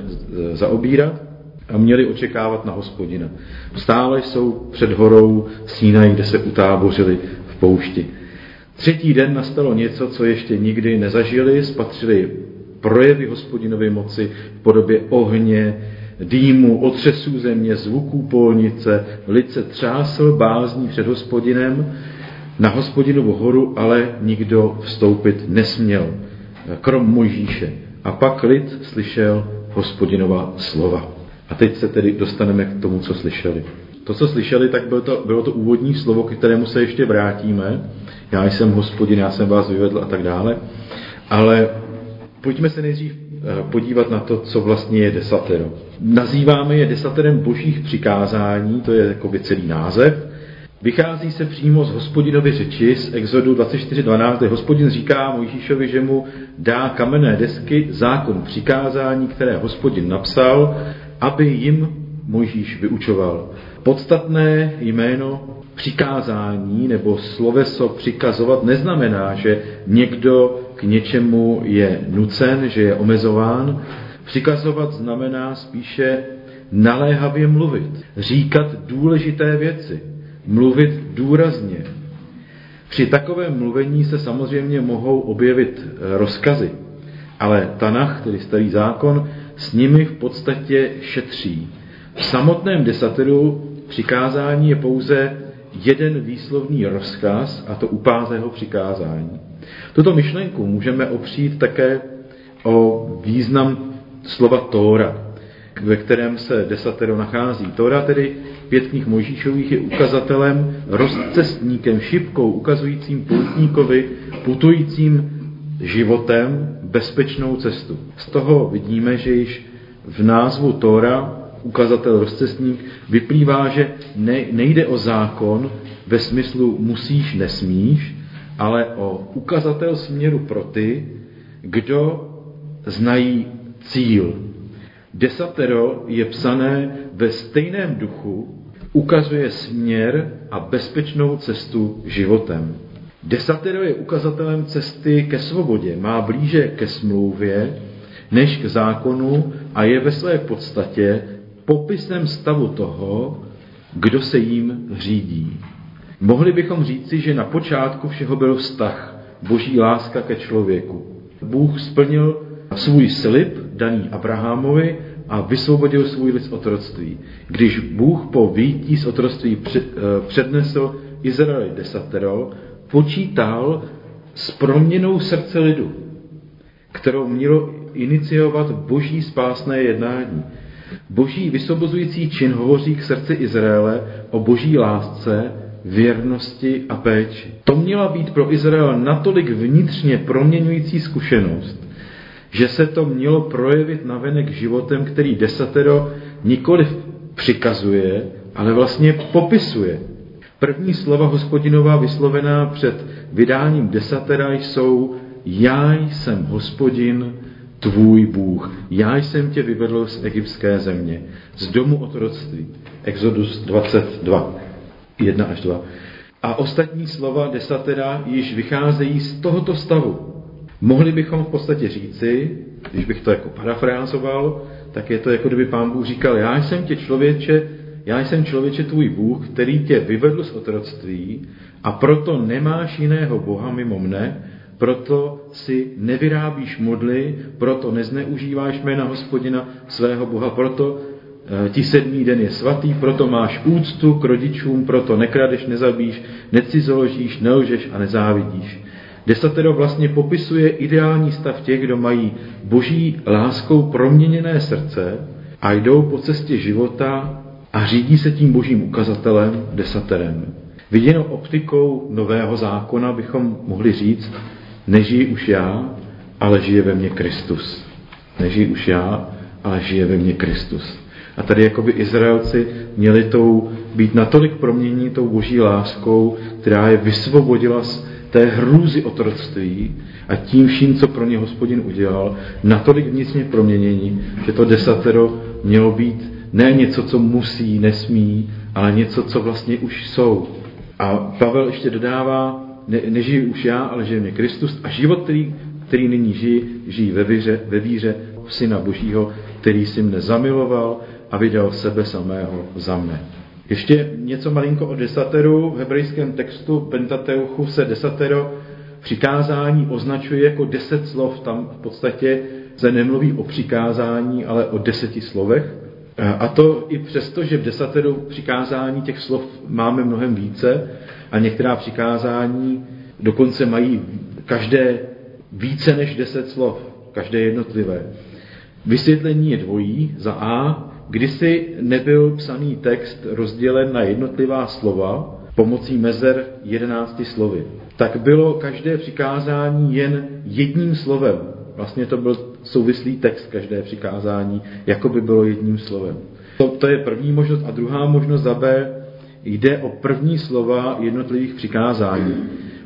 zaobírat. 0.54 1.22
A 1.70 1.78
měli 1.78 2.08
očekávat 2.08 2.66
na 2.66 2.74
hospodina. 2.74 3.30
Stále 3.76 4.22
jsou 4.22 4.70
před 4.72 4.92
horou 4.92 5.48
Sínaj, 5.66 6.12
kde 6.12 6.24
se 6.24 6.38
utábořili 6.38 7.18
v 7.48 7.56
poušti. 7.56 8.08
Třetí 8.76 9.14
den 9.14 9.34
nastalo 9.34 9.74
něco, 9.74 10.08
co 10.08 10.26
ještě 10.26 10.58
nikdy 10.58 10.98
nezažili, 10.98 11.64
spatřili 11.64 12.30
projevy 12.84 13.26
hospodinovy 13.26 13.90
moci 13.90 14.32
v 14.60 14.64
podobě 14.64 15.02
ohně, 15.10 15.78
dýmu, 16.20 16.82
otřesů 16.82 17.40
země, 17.40 17.76
zvuků 17.76 18.28
polnice, 18.28 19.06
lice 19.28 19.64
třásl 19.64 20.36
bázní 20.38 20.88
před 20.88 21.08
hospodinem, 21.08 21.94
na 22.60 22.70
hospodinovu 22.70 23.34
horu 23.34 23.74
ale 23.80 24.10
nikdo 24.22 24.78
vstoupit 24.82 25.46
nesměl, 25.48 26.14
krom 26.82 27.06
Mojžíše. 27.06 27.74
A 28.04 28.12
pak 28.12 28.44
lid 28.44 28.80
slyšel 28.82 29.48
hospodinova 29.74 30.54
slova. 30.58 31.12
A 31.50 31.56
teď 31.56 31.76
se 31.76 31.88
tedy 31.88 32.12
dostaneme 32.12 32.66
k 32.66 32.82
tomu, 32.82 33.00
co 33.00 33.14
slyšeli. 33.14 33.64
To, 34.04 34.14
co 34.14 34.28
slyšeli, 34.28 34.70
tak 34.70 34.88
bylo 34.88 35.02
to, 35.02 35.24
bylo 35.26 35.44
to 35.44 35.52
úvodní 35.52 35.96
slovo, 35.96 36.24
k 36.24 36.38
kterému 36.38 36.66
se 36.66 36.82
ještě 36.82 37.06
vrátíme. 37.06 37.90
Já 38.32 38.46
jsem 38.46 38.72
hospodin, 38.72 39.20
já 39.20 39.32
jsem 39.32 39.50
vás 39.50 39.70
vyvedl 39.70 40.00
a 40.00 40.06
tak 40.06 40.24
dále. 40.24 40.58
Ale 41.30 41.70
Pojďme 42.44 42.70
se 42.70 42.82
nejdřív 42.82 43.16
eh, 43.16 43.64
podívat 43.72 44.10
na 44.10 44.20
to, 44.20 44.38
co 44.38 44.62
vlastně 44.62 45.00
je 45.00 45.12
desatero. 45.12 45.74
Nazýváme 46.02 46.76
je 46.76 46.86
desaterem 46.86 47.40
božích 47.40 47.80
přikázání, 47.80 48.82
to 48.82 48.94
je 48.94 49.06
jako 49.06 49.32
celý 49.42 49.68
název. 49.68 50.28
Vychází 50.82 51.32
se 51.32 51.46
přímo 51.46 51.86
z 51.86 51.92
hospodinovy 51.92 52.52
řeči 52.52 52.96
z 52.96 53.14
Exodu 53.14 53.56
24.12, 53.56 54.38
kde 54.38 54.48
hospodin 54.48 54.90
říká 54.90 55.32
Mojžíšovi, 55.36 55.88
že 55.88 56.02
mu 56.02 56.26
dá 56.58 56.90
kamenné 56.90 57.36
desky 57.36 57.88
zákon 57.90 58.42
přikázání, 58.42 59.28
které 59.28 59.58
hospodin 59.58 60.10
napsal, 60.10 60.78
aby 61.22 61.48
jim 61.48 61.88
Mojžíš 62.28 62.82
vyučoval. 62.82 63.50
Podstatné 63.84 64.74
jméno 64.80 65.50
přikázání 65.76 66.88
nebo 66.88 67.18
sloveso 67.18 67.90
přikazovat 67.90 68.64
neznamená, 68.64 69.34
že 69.36 69.62
někdo 69.88 70.63
k 70.76 70.84
něčemu 70.84 71.62
je 71.64 72.00
nucen, 72.10 72.70
že 72.70 72.82
je 72.82 72.96
omezován. 72.96 73.82
Přikazovat 74.26 74.94
znamená 74.94 75.56
spíše 75.56 76.24
naléhavě 76.72 77.48
mluvit, 77.48 78.06
říkat 78.18 78.68
důležité 78.88 79.58
věci, 79.58 80.00
mluvit 80.48 81.00
důrazně. 81.14 81.78
Při 82.90 83.06
takovém 83.06 83.60
mluvení 83.60 84.04
se 84.04 84.20
samozřejmě 84.20 84.82
mohou 84.82 85.20
objevit 85.20 85.88
eh, 85.88 86.18
rozkazy, 86.18 86.72
ale 87.40 87.74
Tanach, 87.78 88.22
tedy 88.24 88.40
starý 88.40 88.70
zákon, 88.70 89.30
s 89.56 89.74
nimi 89.74 90.06
v 90.06 90.12
podstatě 90.12 90.92
šetří. 91.02 91.70
V 92.16 92.26
samotném 92.26 92.84
desateru 92.84 93.70
přikázání 93.88 94.70
je 94.70 94.76
pouze 94.76 95.38
jeden 95.86 96.20
výslovný 96.20 96.86
rozkaz, 96.86 97.66
a 97.68 97.76
to 97.76 97.88
upázého 97.88 98.50
přikázání. 98.50 99.40
Tuto 99.94 100.16
myšlenku 100.16 100.68
můžeme 100.68 101.10
opřít 101.10 101.60
také 101.60 102.02
o 102.64 103.08
význam 103.26 103.94
slova 104.24 104.58
Tóra, 104.58 105.18
ve 105.82 105.96
kterém 105.96 106.38
se 106.38 106.66
desatero 106.70 107.18
nachází. 107.18 107.66
Tóra 107.66 108.02
tedy 108.02 108.36
pět 108.70 108.88
knih 108.88 109.08
Mojžíšových 109.08 109.72
je 109.72 109.80
ukazatelem, 109.80 110.76
rozcestníkem, 110.88 112.00
šipkou, 112.00 112.52
ukazujícím 112.52 113.26
poutníkovi, 113.26 114.10
putujícím 114.44 115.30
životem 115.82 116.78
bezpečnou 116.84 117.56
cestu. 117.56 118.00
Z 118.18 118.30
toho 118.30 118.70
vidíme, 118.70 119.18
že 119.18 119.32
již 119.32 119.66
v 120.06 120.24
názvu 120.24 120.74
Tóra, 120.74 121.40
ukazatel 121.64 122.20
rozcestník, 122.20 122.86
vyplývá, 123.10 123.68
že 123.68 123.92
ne, 124.16 124.46
nejde 124.52 124.88
o 124.88 124.98
zákon 124.98 125.72
ve 126.08 126.20
smyslu 126.20 126.78
musíš, 126.80 127.34
nesmíš, 127.34 128.13
ale 128.60 128.86
o 128.86 129.28
ukazatel 129.34 129.96
směru 129.96 130.40
pro 130.40 130.64
ty, 130.64 131.08
kdo 131.62 132.30
znají 132.86 133.48
cíl. 133.82 134.34
Desatero 135.14 136.04
je 136.08 136.26
psané 136.26 136.98
ve 137.14 137.32
stejném 137.32 137.96
duchu, 137.96 138.64
ukazuje 138.94 139.52
směr 139.52 140.34
a 140.52 140.60
bezpečnou 140.60 141.38
cestu 141.38 142.02
životem. 142.06 142.76
Desatero 143.24 143.84
je 143.84 143.94
ukazatelem 143.94 144.66
cesty 144.66 145.24
ke 145.24 145.40
svobodě, 145.40 145.98
má 145.98 146.22
blíže 146.22 146.68
ke 146.68 146.88
smlouvě 146.88 147.78
než 148.32 148.58
k 148.58 148.66
zákonu 148.66 149.54
a 149.76 149.84
je 149.84 150.00
ve 150.00 150.12
své 150.12 150.38
podstatě 150.38 151.22
popisem 151.66 152.28
stavu 152.28 152.68
toho, 152.68 153.44
kdo 153.94 154.22
se 154.22 154.38
jim 154.38 154.90
řídí. 154.98 155.60
Mohli 156.24 156.52
bychom 156.52 156.84
říci, 156.84 157.20
že 157.20 157.34
na 157.34 157.44
počátku 157.44 158.08
všeho 158.08 158.36
byl 158.36 158.56
vztah, 158.56 159.16
boží 159.48 159.80
láska 159.80 160.22
ke 160.22 160.36
člověku. 160.36 161.06
Bůh 161.42 161.80
splnil 161.80 162.42
svůj 162.76 163.10
slib 163.10 163.58
daný 163.74 164.10
Abrahamovi 164.12 164.98
a 165.30 165.42
vysvobodil 165.42 166.08
svůj 166.08 166.32
lid 166.32 166.44
z 166.44 166.52
otroctví. 166.52 167.18
Když 167.48 167.80
Bůh 167.80 168.26
po 168.32 168.48
výjití 168.48 168.98
z 168.98 169.06
otroctví 169.06 169.58
eh, 169.76 169.82
přednesl 170.28 170.96
Izraeli 171.24 171.72
desatero, 171.76 172.50
počítal 172.92 173.84
s 174.34 174.52
proměnou 174.52 175.20
srdce 175.20 175.60
lidu, 175.60 175.92
kterou 176.92 177.28
mělo 177.28 177.70
iniciovat 177.94 178.72
boží 178.72 179.22
spásné 179.22 179.82
jednání. 179.82 180.44
Boží 181.10 181.50
vysvobozující 181.50 182.30
čin 182.30 182.52
hovoří 182.52 182.96
k 182.96 183.04
srdci 183.04 183.34
Izraele 183.34 184.02
o 184.30 184.40
boží 184.40 184.78
lásce, 184.78 185.63
věrnosti 185.86 186.82
a 186.90 186.96
péči. 186.96 187.54
To 187.64 187.76
měla 187.76 188.08
být 188.08 188.30
pro 188.30 188.54
Izrael 188.54 189.00
natolik 189.00 189.50
vnitřně 189.50 190.18
proměňující 190.18 191.00
zkušenost, 191.00 191.88
že 192.52 192.68
se 192.68 192.88
to 192.88 193.06
mělo 193.06 193.42
projevit 193.42 194.06
navenek 194.06 194.50
životem, 194.50 195.06
který 195.06 195.36
desatero 195.36 196.12
nikoli 196.44 196.88
přikazuje, 197.36 198.24
ale 198.56 198.74
vlastně 198.74 199.14
popisuje. 199.32 200.00
První 200.60 200.94
slova 200.94 201.28
hospodinová 201.28 201.96
vyslovená 201.96 202.66
před 202.66 203.06
vydáním 203.34 203.88
desatera 203.88 204.54
jsou 204.54 205.16
Já 205.46 205.94
jsem 205.94 206.44
hospodin, 206.44 207.34
tvůj 207.80 208.26
Bůh. 208.26 208.72
Já 208.92 209.18
jsem 209.18 209.52
tě 209.52 209.64
vyvedl 209.64 210.08
z 210.08 210.24
egyptské 210.24 210.80
země, 210.80 211.22
z 211.58 211.68
domu 211.68 211.98
otroctví. 211.98 212.68
Exodus 213.04 213.60
22, 213.60 214.56
1 215.20 215.46
až 215.46 215.62
2. 215.62 215.82
A 216.44 216.56
ostatní 216.56 217.08
slova 217.08 217.48
desatera 217.48 218.24
již 218.26 218.56
vycházejí 218.56 219.20
z 219.20 219.42
tohoto 219.42 219.76
stavu. 219.76 220.34
Mohli 220.82 221.12
bychom 221.12 221.44
v 221.44 221.48
podstatě 221.48 221.88
říci, 221.88 222.58
když 222.92 223.06
bych 223.06 223.22
to 223.22 223.32
jako 223.32 223.50
parafrázoval, 223.50 224.62
tak 224.92 225.10
je 225.10 225.20
to 225.20 225.30
jako 225.30 225.48
kdyby 225.48 225.66
pán 225.66 225.92
Bůh 225.92 226.06
říkal, 226.06 226.38
já 226.38 226.64
jsem 226.64 226.84
tě 226.84 226.96
člověče, 226.96 227.70
já 228.06 228.20
jsem 228.20 228.46
člověče 228.46 228.84
tvůj 228.84 229.10
Bůh, 229.10 229.50
který 229.50 229.86
tě 229.86 230.00
vyvedl 230.00 230.44
z 230.44 230.52
otroctví 230.52 231.48
a 231.84 231.92
proto 231.92 232.42
nemáš 232.42 233.00
jiného 233.00 233.40
Boha 233.40 233.72
mimo 233.72 234.00
mne, 234.00 234.44
proto 234.78 235.48
si 235.52 235.92
nevyrábíš 235.98 236.80
modly, 236.80 237.36
proto 237.58 237.92
nezneužíváš 237.92 238.82
jména 238.84 239.04
hospodina 239.04 239.70
svého 239.88 240.26
Boha, 240.26 240.50
proto 240.50 241.00
ti 241.70 241.84
sedmý 241.84 242.24
den 242.24 242.40
je 242.40 242.52
svatý, 242.52 242.94
proto 242.94 243.28
máš 243.28 243.62
úctu 243.66 244.14
k 244.14 244.26
rodičům, 244.26 244.86
proto 244.86 245.18
nekradeš, 245.18 245.66
nezabíš, 245.66 246.22
necizoložíš, 246.52 247.40
nelžeš 247.40 247.90
a 247.94 247.98
nezávidíš. 247.98 248.80
Desatero 249.28 249.74
vlastně 249.74 250.10
popisuje 250.10 250.70
ideální 250.70 251.32
stav 251.32 251.62
těch, 251.62 251.82
kdo 251.82 251.98
mají 251.98 252.32
boží 252.64 253.22
láskou 253.28 253.82
proměněné 253.82 254.60
srdce 254.60 255.28
a 255.62 255.74
jdou 255.74 256.02
po 256.02 256.18
cestě 256.18 256.58
života 256.58 257.42
a 257.74 257.86
řídí 257.86 258.18
se 258.18 258.32
tím 258.32 258.54
božím 258.54 258.84
ukazatelem, 258.84 259.68
desaterem. 259.74 260.54
Viděno 260.92 261.24
optikou 261.24 262.08
nového 262.12 262.58
zákona 262.58 263.14
bychom 263.14 263.58
mohli 263.68 263.92
říct, 263.92 264.32
nežijí 264.88 265.26
už 265.28 265.48
já, 265.48 265.96
ale 266.40 266.62
žije 266.62 266.82
ve 266.82 266.96
mně 266.96 267.10
Kristus. 267.10 267.86
Nežijí 268.40 268.68
už 268.68 268.88
já, 268.88 269.30
ale 269.64 269.80
žije 269.82 270.06
ve 270.06 270.18
mně 270.18 270.34
Kristus. 270.34 271.03
A 271.38 271.44
tady 271.44 271.64
jakoby 271.64 271.92
Izraelci 271.92 272.68
měli 272.98 273.24
tou, 273.24 273.70
být 273.96 274.16
natolik 274.16 274.54
proměnění 274.54 275.10
tou 275.10 275.28
boží 275.30 275.60
láskou, 275.60 276.38
která 276.62 276.90
je 276.90 276.98
vysvobodila 276.98 277.84
z 277.84 278.06
té 278.30 278.46
hrůzy 278.46 279.04
otroctví 279.04 279.96
a 280.30 280.36
tím 280.36 280.68
vším, 280.68 280.96
co 280.96 281.08
pro 281.08 281.26
ně 281.26 281.38
hospodin 281.38 281.82
udělal, 281.86 282.36
natolik 282.64 283.08
vnitřně 283.08 283.44
proměnění, 283.44 284.22
že 284.46 284.52
to 284.52 284.66
desatero 284.66 285.42
mělo 285.64 285.92
být 285.92 286.34
ne 286.54 286.72
něco, 286.72 287.04
co 287.04 287.20
musí, 287.20 287.80
nesmí, 287.80 288.50
ale 288.76 288.92
něco, 288.92 289.24
co 289.24 289.42
vlastně 289.42 289.78
už 289.78 290.10
jsou. 290.10 290.48
A 291.00 291.18
Pavel 291.18 291.68
ještě 291.68 291.90
dodává, 291.90 292.66
ne, 292.88 293.02
nežiji 293.10 293.46
už 293.46 293.66
já, 293.66 293.80
ale 293.80 294.06
žije 294.06 294.20
mě 294.20 294.32
Kristus 294.32 294.80
a 294.84 294.90
život, 294.90 295.24
který, 295.24 295.56
který 295.88 296.08
nyní 296.08 296.34
žijí, 296.34 296.62
žijí 296.88 297.12
ve 297.12 297.24
víře, 297.24 297.60
ve 297.68 297.80
víře 297.80 298.16
v 298.46 298.54
Syna 298.54 298.80
Božího, 298.80 299.32
který 299.62 299.86
si 299.86 300.02
mne 300.02 300.22
zamiloval 300.22 300.98
a 301.34 301.38
vydal 301.38 301.72
sebe 301.72 302.06
samého 302.06 302.66
za 302.76 302.98
mne. 302.98 303.22
Ještě 303.70 304.10
něco 304.18 304.52
malinko 304.52 304.88
o 304.88 304.96
desateru. 304.96 305.70
V 305.70 305.78
hebrejském 305.78 306.32
textu 306.34 306.80
Pentateuchu 306.80 307.68
se 307.68 307.86
desatero 307.86 308.54
přikázání 309.00 309.88
označuje 309.90 310.44
jako 310.44 310.66
deset 310.66 311.08
slov. 311.08 311.40
Tam 311.40 311.70
v 311.74 311.82
podstatě 311.82 312.40
se 312.76 312.92
nemluví 312.92 313.34
o 313.34 313.44
přikázání, 313.44 314.46
ale 314.46 314.66
o 314.66 314.78
deseti 314.78 315.22
slovech. 315.22 315.74
A 316.40 316.48
to 316.48 316.86
i 316.90 316.98
přesto, 316.98 317.44
že 317.44 317.58
v 317.58 317.64
desateru 317.64 318.14
přikázání 318.14 319.02
těch 319.02 319.20
slov 319.20 319.42
máme 319.68 320.04
mnohem 320.04 320.36
více 320.36 320.90
a 321.32 321.40
některá 321.40 321.76
přikázání 321.76 322.86
dokonce 323.20 323.66
mají 323.66 324.02
každé 324.46 325.00
více 325.52 325.96
než 325.98 326.16
deset 326.16 326.50
slov, 326.50 326.78
každé 327.12 327.40
jednotlivé. 327.40 328.02
Vysvětlení 328.86 329.52
je 329.52 329.58
dvojí. 329.58 330.16
Za 330.18 330.32
A 330.32 330.93
Kdysi 331.14 331.68
nebyl 331.82 332.36
psaný 332.36 332.76
text 332.76 333.26
rozdělen 333.30 333.94
na 333.94 334.02
jednotlivá 334.02 334.68
slova 334.68 335.40
pomocí 335.56 335.98
mezer 335.98 336.46
jedenácti 336.64 337.26
slovy. 337.26 337.64
Tak 337.96 338.18
bylo 338.18 338.54
každé 338.54 338.98
přikázání 338.98 339.96
jen 339.96 340.28
jedním 340.46 340.96
slovem. 340.96 341.36
Vlastně 341.76 342.06
to 342.06 342.18
byl 342.18 342.38
souvislý 342.64 343.18
text 343.18 343.48
každé 343.52 343.82
přikázání, 343.82 344.62
jako 344.88 345.10
by 345.10 345.22
bylo 345.22 345.44
jedním 345.44 345.78
slovem. 345.78 346.18
To, 346.58 346.68
to 346.68 346.88
je 346.88 346.98
první 346.98 347.32
možnost. 347.32 347.64
A 347.68 347.72
druhá 347.72 348.06
možnost 348.06 348.42
za 348.42 348.54
B 348.54 348.94
jde 349.44 349.78
o 349.78 349.90
první 349.90 350.38
slova 350.38 350.98
jednotlivých 351.00 351.54
přikázání. 351.54 352.36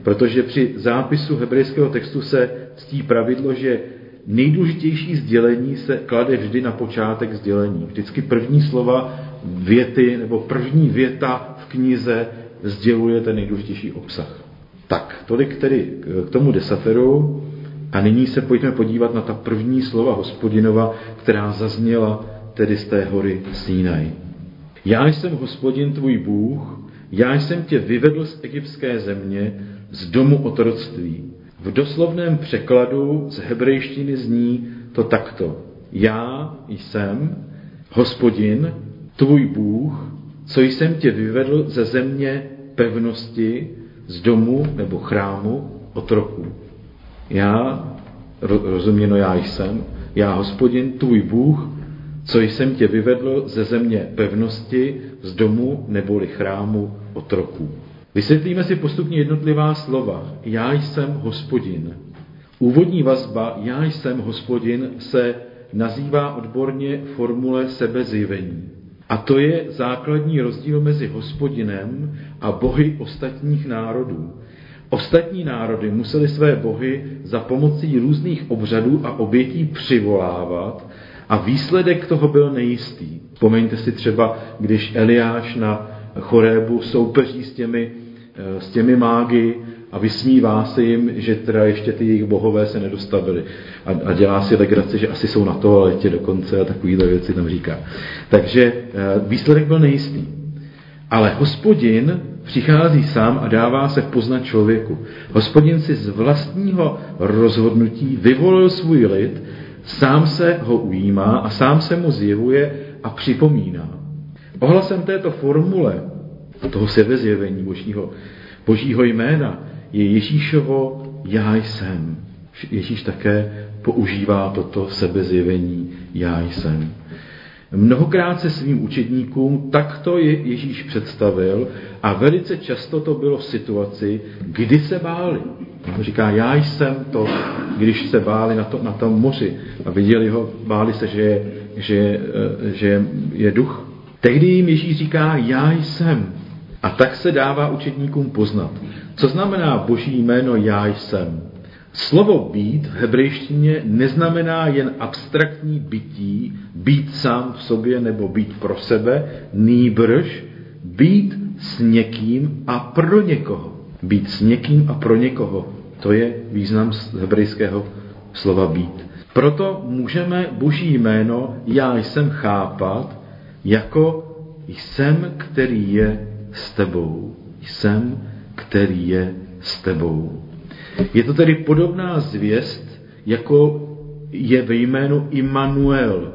Protože 0.04 0.44
při 0.44 0.74
zápisu 0.76 1.38
hebrejského 1.38 1.90
textu 1.90 2.22
se 2.22 2.50
ctí 2.76 3.04
pravidlo, 3.04 3.54
že 3.54 3.80
nejdůležitější 4.28 5.16
sdělení 5.16 5.76
se 5.78 5.98
klade 6.06 6.38
vždy 6.38 6.62
na 6.62 6.72
počátek 6.72 7.34
sdělení. 7.34 7.86
Vždycky 7.88 8.22
první 8.22 8.62
slova 8.62 9.20
věty 9.46 10.18
nebo 10.18 10.40
první 10.40 10.90
věta 10.90 11.56
v 11.60 11.66
knize 11.66 12.28
sděluje 12.64 13.22
ten 13.22 13.36
nejdůležitější 13.36 13.92
obsah. 13.92 14.44
Tak, 14.88 15.24
tolik 15.26 15.56
tedy 15.56 15.92
k 16.26 16.30
tomu 16.30 16.52
desateru. 16.52 17.44
A 17.92 18.02
nyní 18.02 18.28
se 18.28 18.42
pojďme 18.42 18.72
podívat 18.72 19.14
na 19.14 19.22
ta 19.22 19.34
první 19.34 19.82
slova 19.82 20.14
hospodinova, 20.14 20.96
která 21.24 21.52
zazněla 21.52 22.26
tedy 22.54 22.78
z 22.78 22.86
té 22.86 23.06
hory 23.06 23.42
Sínaj. 23.54 24.12
Já 24.86 25.08
jsem 25.08 25.32
hospodin 25.32 25.94
tvůj 25.94 26.18
Bůh, 26.18 26.80
já 27.12 27.34
jsem 27.34 27.64
tě 27.64 27.80
vyvedl 27.80 28.26
z 28.26 28.40
egyptské 28.44 29.00
země, 29.00 29.54
z 29.92 30.06
domu 30.10 30.38
otroctví. 30.44 31.24
V 31.62 31.72
doslovném 31.72 32.38
překladu 32.38 33.26
z 33.30 33.40
hebrejštiny 33.40 34.18
zní 34.18 34.68
to 34.92 35.04
takto. 35.04 35.58
Já 35.92 36.56
jsem 36.68 37.36
hospodin, 37.92 38.74
tvůj 39.16 39.46
Bůh, 39.46 40.12
co 40.46 40.62
jsem 40.62 40.94
tě 40.96 41.12
vyvedl 41.12 41.64
ze 41.68 41.86
země 41.86 42.44
pevnosti, 42.76 43.70
z 44.08 44.22
domu 44.22 44.66
nebo 44.76 45.00
chrámu 45.00 45.72
otroků. 45.94 46.46
Já, 47.30 47.84
rozuměno 48.42 49.16
já 49.16 49.36
jsem, 49.36 49.84
já 50.16 50.34
hospodin, 50.34 50.92
tvůj 50.92 51.22
Bůh, 51.22 51.70
co 52.26 52.40
jsem 52.40 52.76
tě 52.76 52.88
vyvedl 52.88 53.44
ze 53.46 53.64
země 53.64 54.08
pevnosti, 54.16 55.02
z 55.22 55.36
domu 55.36 55.86
neboli 55.88 56.28
chrámu 56.28 56.94
otroků. 57.14 57.70
Vysvětlíme 58.18 58.64
si 58.64 58.76
postupně 58.76 59.18
jednotlivá 59.18 59.74
slova. 59.74 60.34
Já 60.44 60.74
jsem 60.74 61.14
hospodin. 61.14 61.94
Úvodní 62.60 63.04
vazba 63.04 63.58
Já 63.62 63.84
jsem 63.84 64.20
hospodin 64.20 64.90
se 65.00 65.36
nazývá 65.74 66.36
odborně 66.36 67.02
formule 67.16 67.68
sebezjevení. 67.68 68.64
A 69.10 69.18
to 69.18 69.40
je 69.40 69.66
základní 69.70 70.42
rozdíl 70.42 70.82
mezi 70.82 71.08
hospodinem 71.08 72.20
a 72.42 72.52
bohy 72.52 72.96
ostatních 73.00 73.68
národů. 73.68 74.34
Ostatní 74.90 75.44
národy 75.44 75.92
museli 75.92 76.28
své 76.28 76.56
bohy 76.56 77.04
za 77.24 77.40
pomocí 77.40 78.00
různých 78.00 78.52
obřadů 78.52 79.02
a 79.04 79.20
obětí 79.20 79.66
přivolávat 79.66 80.90
a 81.30 81.38
výsledek 81.38 82.06
toho 82.06 82.28
byl 82.28 82.52
nejistý. 82.52 83.20
Pomeňte 83.40 83.78
si 83.78 83.92
třeba, 83.92 84.38
když 84.60 84.96
Eliáš 84.96 85.56
na 85.56 85.92
Chorébu 86.20 86.82
soupeří 86.82 87.44
s 87.44 87.54
těmi, 87.54 87.92
s 88.60 88.70
těmi 88.70 88.96
mágy 88.96 89.56
a 89.92 89.98
vysmívá 89.98 90.66
se 90.66 90.84
jim, 90.84 91.12
že 91.16 91.36
teda 91.36 91.66
ještě 91.66 91.92
ty 91.92 92.06
jejich 92.06 92.26
bohové 92.26 92.66
se 92.66 92.80
nedostavili. 92.80 93.44
A, 93.86 93.92
a 94.06 94.14
dělá 94.14 94.42
si 94.42 94.56
legraci, 94.56 94.98
že 94.98 95.08
asi 95.08 95.28
jsou 95.28 95.46
na 95.46 95.54
to 95.54 95.80
letě 95.80 96.10
dokonce 96.10 96.62
a 96.62 96.66
takovýhle 96.66 97.08
věci 97.08 97.34
tam 97.34 97.50
říká. 97.50 97.80
Takže 98.30 98.64
eh, 98.64 98.94
výsledek 99.28 99.66
byl 99.66 99.80
nejistý. 99.80 100.26
Ale 101.12 101.34
hospodin 101.40 102.22
přichází 102.44 103.04
sám 103.04 103.40
a 103.44 103.48
dává 103.48 103.90
se 103.90 104.02
poznat 104.02 104.44
člověku. 104.44 104.98
Hospodin 105.34 105.80
si 105.80 105.96
z 105.96 106.10
vlastního 106.10 107.00
rozhodnutí 107.20 108.20
vyvolil 108.22 108.70
svůj 108.70 109.06
lid, 109.06 109.44
sám 109.84 110.28
se 110.28 110.60
ho 110.64 110.78
ujímá 110.78 111.38
a 111.38 111.50
sám 111.50 111.82
se 111.82 111.96
mu 111.96 112.12
zjevuje 112.12 112.72
a 113.04 113.10
připomíná. 113.10 113.90
Ohlasem 114.60 115.02
této 115.02 115.32
formule, 115.32 116.02
toho 116.70 116.88
sebezjevení 116.88 117.64
božího, 117.64 118.12
božího 118.66 119.04
jména, 119.04 119.64
je 119.94 120.06
Ježíšovo 120.06 121.04
já 121.26 121.56
jsem. 121.56 122.18
Ježíš 122.72 123.04
také 123.04 123.68
používá 123.82 124.52
toto 124.56 124.90
sebezjevení 124.90 125.92
já 126.14 126.42
jsem. 126.42 126.94
Mnohokrát 127.72 128.40
se 128.40 128.50
svým 128.50 128.84
učedníkům 128.84 129.70
takto 129.72 130.18
je 130.18 130.32
Ježíš 130.32 130.84
představil 130.84 131.68
a 132.04 132.14
velice 132.14 132.58
často 132.58 133.00
to 133.00 133.14
bylo 133.14 133.38
v 133.38 133.44
situaci, 133.44 134.22
kdy 134.42 134.80
se 134.80 135.00
báli. 135.00 135.40
On 135.98 136.04
říká, 136.04 136.30
já 136.30 136.56
jsem 136.56 136.96
to, 137.12 137.28
když 137.78 138.10
se 138.10 138.20
báli 138.20 138.56
na, 138.56 138.64
to, 138.64 138.80
na 138.84 138.92
tom 138.92 139.14
moři 139.14 139.54
a 139.86 139.92
viděli 139.92 140.30
ho, 140.30 140.50
báli 140.68 140.94
se, 140.94 141.08
že 141.08 141.22
je, 141.22 141.52
že, 141.76 142.20
že 142.74 143.08
je 143.34 143.52
duch. 143.52 143.90
Tehdy 144.20 144.48
jim 144.48 144.70
Ježíš 144.70 144.98
říká, 144.98 145.38
já 145.38 145.72
jsem. 145.72 146.34
A 146.88 146.90
tak 146.90 147.16
se 147.16 147.32
dává 147.32 147.70
učedníkům 147.70 148.30
poznat. 148.30 148.72
Co 149.16 149.28
znamená 149.28 149.78
boží 149.78 150.24
jméno 150.24 150.56
já 150.56 150.88
jsem? 150.88 151.42
Slovo 151.94 152.50
být 152.54 152.88
v 152.88 152.96
hebrejštině 152.96 153.82
neznamená 153.84 154.68
jen 154.68 154.94
abstraktní 155.00 155.80
bytí, 155.80 156.54
být 156.76 157.16
sám 157.16 157.54
v 157.58 157.64
sobě 157.64 158.00
nebo 158.00 158.28
být 158.28 158.60
pro 158.60 158.76
sebe, 158.76 159.26
nýbrž 159.54 160.44
být 160.84 161.36
s 161.60 161.80
někým 161.80 162.64
a 162.68 162.80
pro 162.80 163.22
někoho. 163.22 163.74
Být 164.04 164.30
s 164.30 164.42
někým 164.42 164.90
a 164.90 164.94
pro 164.94 165.16
někoho. 165.16 165.68
To 166.00 166.12
je 166.12 166.34
význam 166.52 166.94
z 166.94 167.14
hebrejského 167.14 167.86
slova 168.34 168.68
být. 168.68 169.06
Proto 169.34 169.84
můžeme 169.88 170.48
boží 170.52 170.94
jméno 170.94 171.56
já 171.66 171.98
jsem 171.98 172.30
chápat 172.30 173.20
jako 173.66 174.24
jsem, 174.68 175.34
který 175.38 175.94
je 175.94 176.37
s 176.58 176.72
tebou. 176.72 177.36
Jsem, 177.62 178.18
který 178.56 179.08
je 179.08 179.34
s 179.60 179.82
tebou. 179.82 180.42
Je 181.14 181.24
to 181.24 181.34
tedy 181.34 181.56
podobná 181.56 182.20
zvěst, 182.20 183.02
jako 183.26 183.84
je 184.32 184.62
ve 184.62 184.76
jménu 184.76 185.28
Immanuel, 185.32 186.34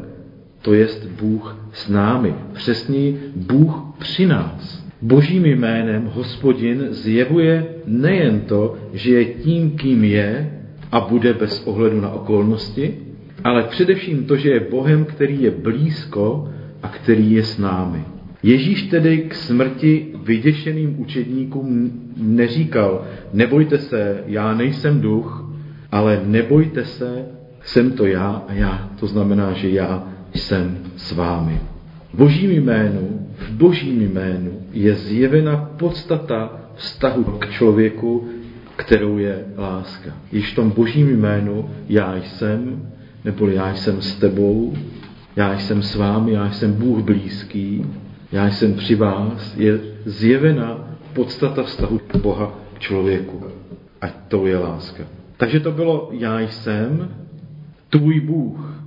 to 0.63 0.75
jest 0.75 1.07
Bůh 1.07 1.57
s 1.73 1.89
námi, 1.89 2.35
přesněji 2.53 3.33
Bůh 3.37 3.83
při 3.99 4.27
nás. 4.27 4.83
Božím 5.03 5.47
jménem 5.47 6.11
hospodin 6.15 6.87
zjevuje 6.91 7.67
nejen 7.87 8.41
to, 8.41 8.77
že 8.93 9.15
je 9.15 9.25
tím, 9.25 9.71
kým 9.71 10.05
je 10.05 10.61
a 10.93 11.01
bude 11.01 11.35
bez 11.35 11.67
ohledu 11.67 12.01
na 12.01 12.11
okolnosti, 12.11 12.99
ale 13.45 13.63
především 13.63 14.25
to, 14.25 14.37
že 14.37 14.51
je 14.51 14.67
Bohem, 14.71 15.05
který 15.05 15.43
je 15.43 15.51
blízko 15.51 16.49
a 16.83 16.89
který 16.89 17.33
je 17.33 17.43
s 17.43 17.59
námi. 17.59 18.05
Ježíš 18.43 18.83
tedy 18.83 19.19
k 19.19 19.35
smrti 19.35 20.07
vyděšeným 20.25 21.01
učedníkům 21.01 21.93
neříkal, 22.17 23.05
nebojte 23.33 23.79
se, 23.79 24.25
já 24.27 24.55
nejsem 24.55 25.01
duch, 25.01 25.51
ale 25.93 26.23
nebojte 26.25 26.85
se, 26.85 27.25
jsem 27.65 27.91
to 27.91 28.07
já 28.07 28.43
a 28.49 28.53
já, 28.53 28.91
to 29.01 29.07
znamená, 29.07 29.53
že 29.53 29.71
já 29.71 30.09
jsem 30.35 30.79
s 30.97 31.13
vámi. 31.13 31.61
V 32.13 32.17
božím 32.17 32.51
jménu, 32.51 33.27
v 33.37 33.51
božím 33.51 34.03
jménu 34.03 34.53
je 34.73 34.95
zjevena 34.95 35.57
podstata 35.57 36.61
vztahu 36.75 37.25
k 37.25 37.51
člověku, 37.51 38.29
kterou 38.77 39.19
je 39.19 39.45
láska. 39.57 40.11
Již 40.33 40.53
v 40.53 40.55
tom 40.55 40.71
božím 40.71 41.09
jménu 41.09 41.71
já 41.89 42.17
jsem, 42.17 42.83
nebo 43.25 43.49
já 43.49 43.75
jsem 43.75 44.03
s 44.03 44.15
tebou, 44.15 44.75
já 45.37 45.59
jsem 45.59 45.83
s 45.83 45.95
vámi, 45.95 46.33
já 46.33 46.51
jsem 46.51 46.73
Bůh 46.73 46.99
blízký, 47.05 47.85
já 48.33 48.51
jsem 48.51 48.75
při 48.75 48.95
vás, 48.95 49.57
je 49.57 49.81
zjevena 50.05 50.89
podstata 51.13 51.63
vztahu 51.63 52.01
Boha 52.23 52.55
k 52.75 52.79
člověku. 52.79 53.43
A 54.01 54.09
to 54.29 54.47
je 54.47 54.59
láska. 54.59 55.05
Takže 55.37 55.61
to 55.61 55.73
bylo 55.73 56.09
já 56.13 56.41
jsem 56.41 57.09
tvůj 57.91 58.21
Bůh. 58.21 58.83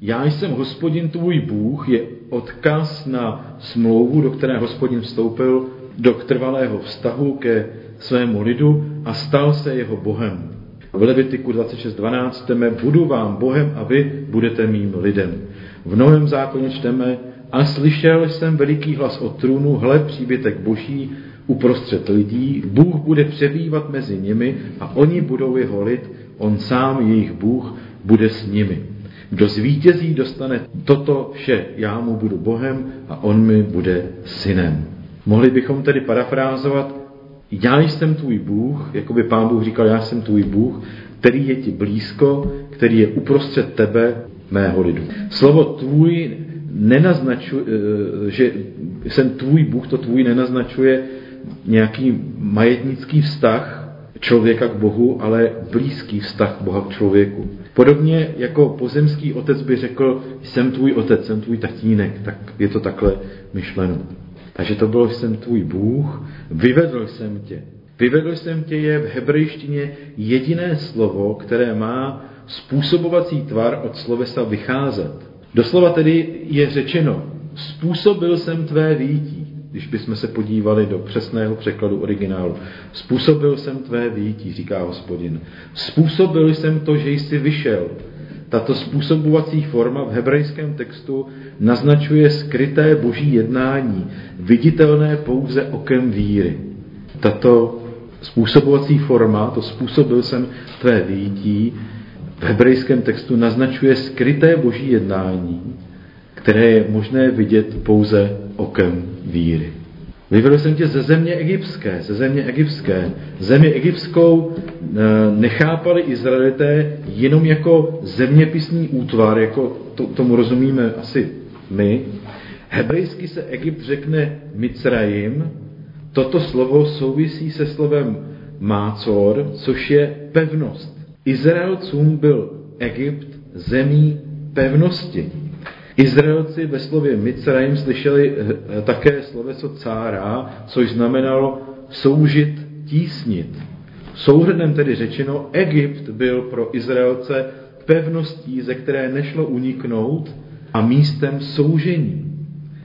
Já 0.00 0.24
jsem 0.24 0.50
hospodin 0.50 1.08
tvůj 1.08 1.40
Bůh 1.40 1.88
je 1.88 2.00
odkaz 2.30 3.06
na 3.06 3.56
smlouvu, 3.58 4.20
do 4.20 4.30
které 4.30 4.58
hospodin 4.58 5.00
vstoupil 5.00 5.66
do 5.98 6.12
trvalého 6.12 6.78
vztahu 6.78 7.34
ke 7.34 7.66
svému 7.98 8.42
lidu 8.42 8.84
a 9.04 9.14
stal 9.14 9.54
se 9.54 9.74
jeho 9.74 9.96
Bohem. 9.96 10.50
V 10.92 11.02
Levitiku 11.02 11.52
26.12 11.52 12.30
čteme, 12.30 12.70
budu 12.70 13.04
vám 13.04 13.36
Bohem 13.36 13.72
a 13.76 13.82
vy 13.82 14.26
budete 14.30 14.66
mým 14.66 14.94
lidem. 14.98 15.34
V 15.86 15.96
Novém 15.96 16.28
zákoně 16.28 16.70
čteme, 16.70 17.18
a 17.52 17.64
slyšel 17.64 18.28
jsem 18.28 18.56
veliký 18.56 18.94
hlas 18.94 19.18
od 19.20 19.36
trůnu, 19.36 19.76
hle 19.76 19.98
příbytek 19.98 20.60
boží 20.60 21.10
uprostřed 21.46 22.08
lidí, 22.08 22.62
Bůh 22.66 22.96
bude 22.96 23.24
přebývat 23.24 23.90
mezi 23.90 24.18
nimi 24.18 24.54
a 24.80 24.96
oni 24.96 25.20
budou 25.20 25.56
jeho 25.56 25.82
lid, 25.82 26.10
on 26.38 26.58
sám, 26.58 27.08
jejich 27.08 27.32
Bůh, 27.32 27.74
bude 28.04 28.28
s 28.28 28.46
nimi. 28.46 28.82
Kdo 29.30 29.48
zvítězí, 29.48 30.14
dostane 30.14 30.60
toto 30.84 31.30
vše, 31.34 31.64
já 31.76 32.00
mu 32.00 32.16
budu 32.16 32.36
Bohem 32.36 32.92
a 33.08 33.24
on 33.24 33.42
mi 33.42 33.62
bude 33.62 34.04
synem. 34.24 34.84
Mohli 35.26 35.50
bychom 35.50 35.82
tedy 35.82 36.00
parafrázovat, 36.00 36.96
já 37.50 37.80
jsem 37.80 38.14
tvůj 38.14 38.38
Bůh, 38.38 38.90
jako 38.94 39.12
by 39.12 39.22
pán 39.22 39.48
Bůh 39.48 39.64
říkal, 39.64 39.86
já 39.86 40.00
jsem 40.00 40.22
tvůj 40.22 40.42
Bůh, 40.42 40.82
který 41.20 41.48
je 41.48 41.56
ti 41.56 41.70
blízko, 41.70 42.52
který 42.70 42.98
je 42.98 43.06
uprostřed 43.06 43.74
tebe, 43.74 44.14
mého 44.50 44.82
lidu. 44.82 45.02
Slovo 45.30 45.64
tvůj 45.64 46.30
nenaznačuje, 46.72 47.62
eh, 47.66 48.30
že 48.30 48.52
jsem 49.08 49.30
tvůj 49.30 49.64
Bůh, 49.64 49.86
to 49.86 49.98
tvůj 49.98 50.24
nenaznačuje 50.24 51.02
nějaký 51.66 52.20
majetnický 52.38 53.20
vztah 53.20 53.82
člověka 54.20 54.68
k 54.68 54.76
Bohu, 54.76 55.22
ale 55.22 55.50
blízký 55.72 56.20
vztah 56.20 56.56
Boha 56.60 56.80
k 56.80 56.88
člověku. 56.88 57.50
Podobně 57.74 58.34
jako 58.36 58.68
pozemský 58.68 59.32
otec 59.32 59.62
by 59.62 59.76
řekl, 59.76 60.24
jsem 60.42 60.72
tvůj 60.72 60.92
otec, 60.92 61.26
jsem 61.26 61.40
tvůj 61.40 61.56
tatínek, 61.56 62.20
tak 62.24 62.36
je 62.58 62.68
to 62.68 62.80
takhle 62.80 63.16
myšleno. 63.54 63.98
Takže 64.52 64.74
to 64.74 64.88
bylo, 64.88 65.10
jsem 65.10 65.36
tvůj 65.36 65.64
Bůh, 65.64 66.22
vyvedl 66.50 67.06
jsem 67.06 67.40
tě. 67.44 67.62
Vyvedl 67.98 68.36
jsem 68.36 68.64
tě 68.64 68.76
je 68.76 68.98
v 68.98 69.14
hebrejštině 69.14 69.92
jediné 70.16 70.76
slovo, 70.76 71.34
které 71.34 71.74
má 71.74 72.24
způsobovací 72.46 73.42
tvar 73.42 73.80
od 73.84 73.96
slovesa 73.96 74.42
vycházet. 74.42 75.31
Doslova 75.54 75.90
tedy 75.90 76.40
je 76.46 76.70
řečeno, 76.70 77.22
způsobil 77.54 78.36
jsem 78.36 78.64
tvé 78.64 78.94
výtí. 78.94 79.42
když 79.72 79.86
bychom 79.86 80.16
se 80.16 80.28
podívali 80.28 80.86
do 80.86 80.98
přesného 80.98 81.54
překladu 81.54 82.00
originálu. 82.00 82.56
Způsobil 82.92 83.56
jsem 83.56 83.78
tvé 83.78 84.08
výjití, 84.08 84.52
říká 84.52 84.82
hospodin. 84.82 85.40
Způsobil 85.74 86.54
jsem 86.54 86.80
to, 86.80 86.96
že 86.96 87.10
jsi 87.10 87.38
vyšel. 87.38 87.86
Tato 88.48 88.74
způsobovací 88.74 89.62
forma 89.62 90.04
v 90.04 90.12
hebrejském 90.12 90.74
textu 90.74 91.26
naznačuje 91.60 92.30
skryté 92.30 92.96
boží 92.96 93.32
jednání, 93.32 94.06
viditelné 94.40 95.16
pouze 95.16 95.64
okem 95.64 96.10
víry. 96.10 96.58
Tato 97.20 97.82
způsobovací 98.20 98.98
forma, 98.98 99.50
to 99.50 99.62
způsobil 99.62 100.22
jsem 100.22 100.46
tvé 100.80 101.00
výjití, 101.00 101.72
v 102.42 102.44
hebrejském 102.44 103.02
textu 103.02 103.36
naznačuje 103.36 103.96
skryté 103.96 104.56
boží 104.56 104.90
jednání, 104.90 105.76
které 106.34 106.70
je 106.70 106.84
možné 106.88 107.30
vidět 107.30 107.82
pouze 107.82 108.36
okem 108.56 109.02
víry. 109.26 109.72
Vyvedl 110.30 110.58
jsem 110.58 110.74
tě 110.74 110.86
ze 110.86 111.02
země 111.02 111.34
egyptské, 111.34 112.02
ze 112.02 112.14
země 112.14 112.44
egyptské. 112.44 113.10
Země 113.38 113.72
egyptskou 113.72 114.52
eh, 114.56 114.96
nechápali 115.36 116.02
Izraelité 116.02 116.96
jenom 117.06 117.46
jako 117.46 118.00
zeměpisný 118.02 118.88
útvar, 118.88 119.38
jako 119.38 119.76
to, 119.94 120.06
tomu 120.06 120.36
rozumíme 120.36 120.92
asi 121.00 121.28
my. 121.70 122.00
Hebrejsky 122.68 123.28
se 123.28 123.42
Egypt 123.42 123.80
řekne 123.80 124.40
Mitzrayim. 124.54 125.50
Toto 126.12 126.40
slovo 126.40 126.86
souvisí 126.86 127.50
se 127.50 127.66
slovem 127.66 128.16
Mácor, 128.60 129.50
což 129.54 129.90
je 129.90 130.14
pevnost. 130.32 130.91
Izraelcům 131.24 132.16
byl 132.16 132.50
Egypt 132.78 133.28
zemí 133.54 134.20
pevnosti. 134.54 135.32
Izraelci 135.96 136.66
ve 136.66 136.78
slově 136.78 137.16
Mitzrayim 137.16 137.76
slyšeli 137.76 138.34
eh, 138.36 138.82
také 138.82 139.22
sloveso 139.22 139.68
cára, 139.68 140.50
což 140.66 140.92
znamenalo 140.92 141.62
soužit, 141.88 142.66
tísnit. 142.84 143.58
Souhrnem 144.14 144.74
tedy 144.74 144.94
řečeno, 144.94 145.48
Egypt 145.52 146.08
byl 146.10 146.42
pro 146.42 146.76
Izraelce 146.76 147.46
pevností, 147.84 148.60
ze 148.60 148.74
které 148.74 149.12
nešlo 149.12 149.46
uniknout 149.46 150.34
a 150.72 150.80
místem 150.80 151.40
soužení. 151.40 152.28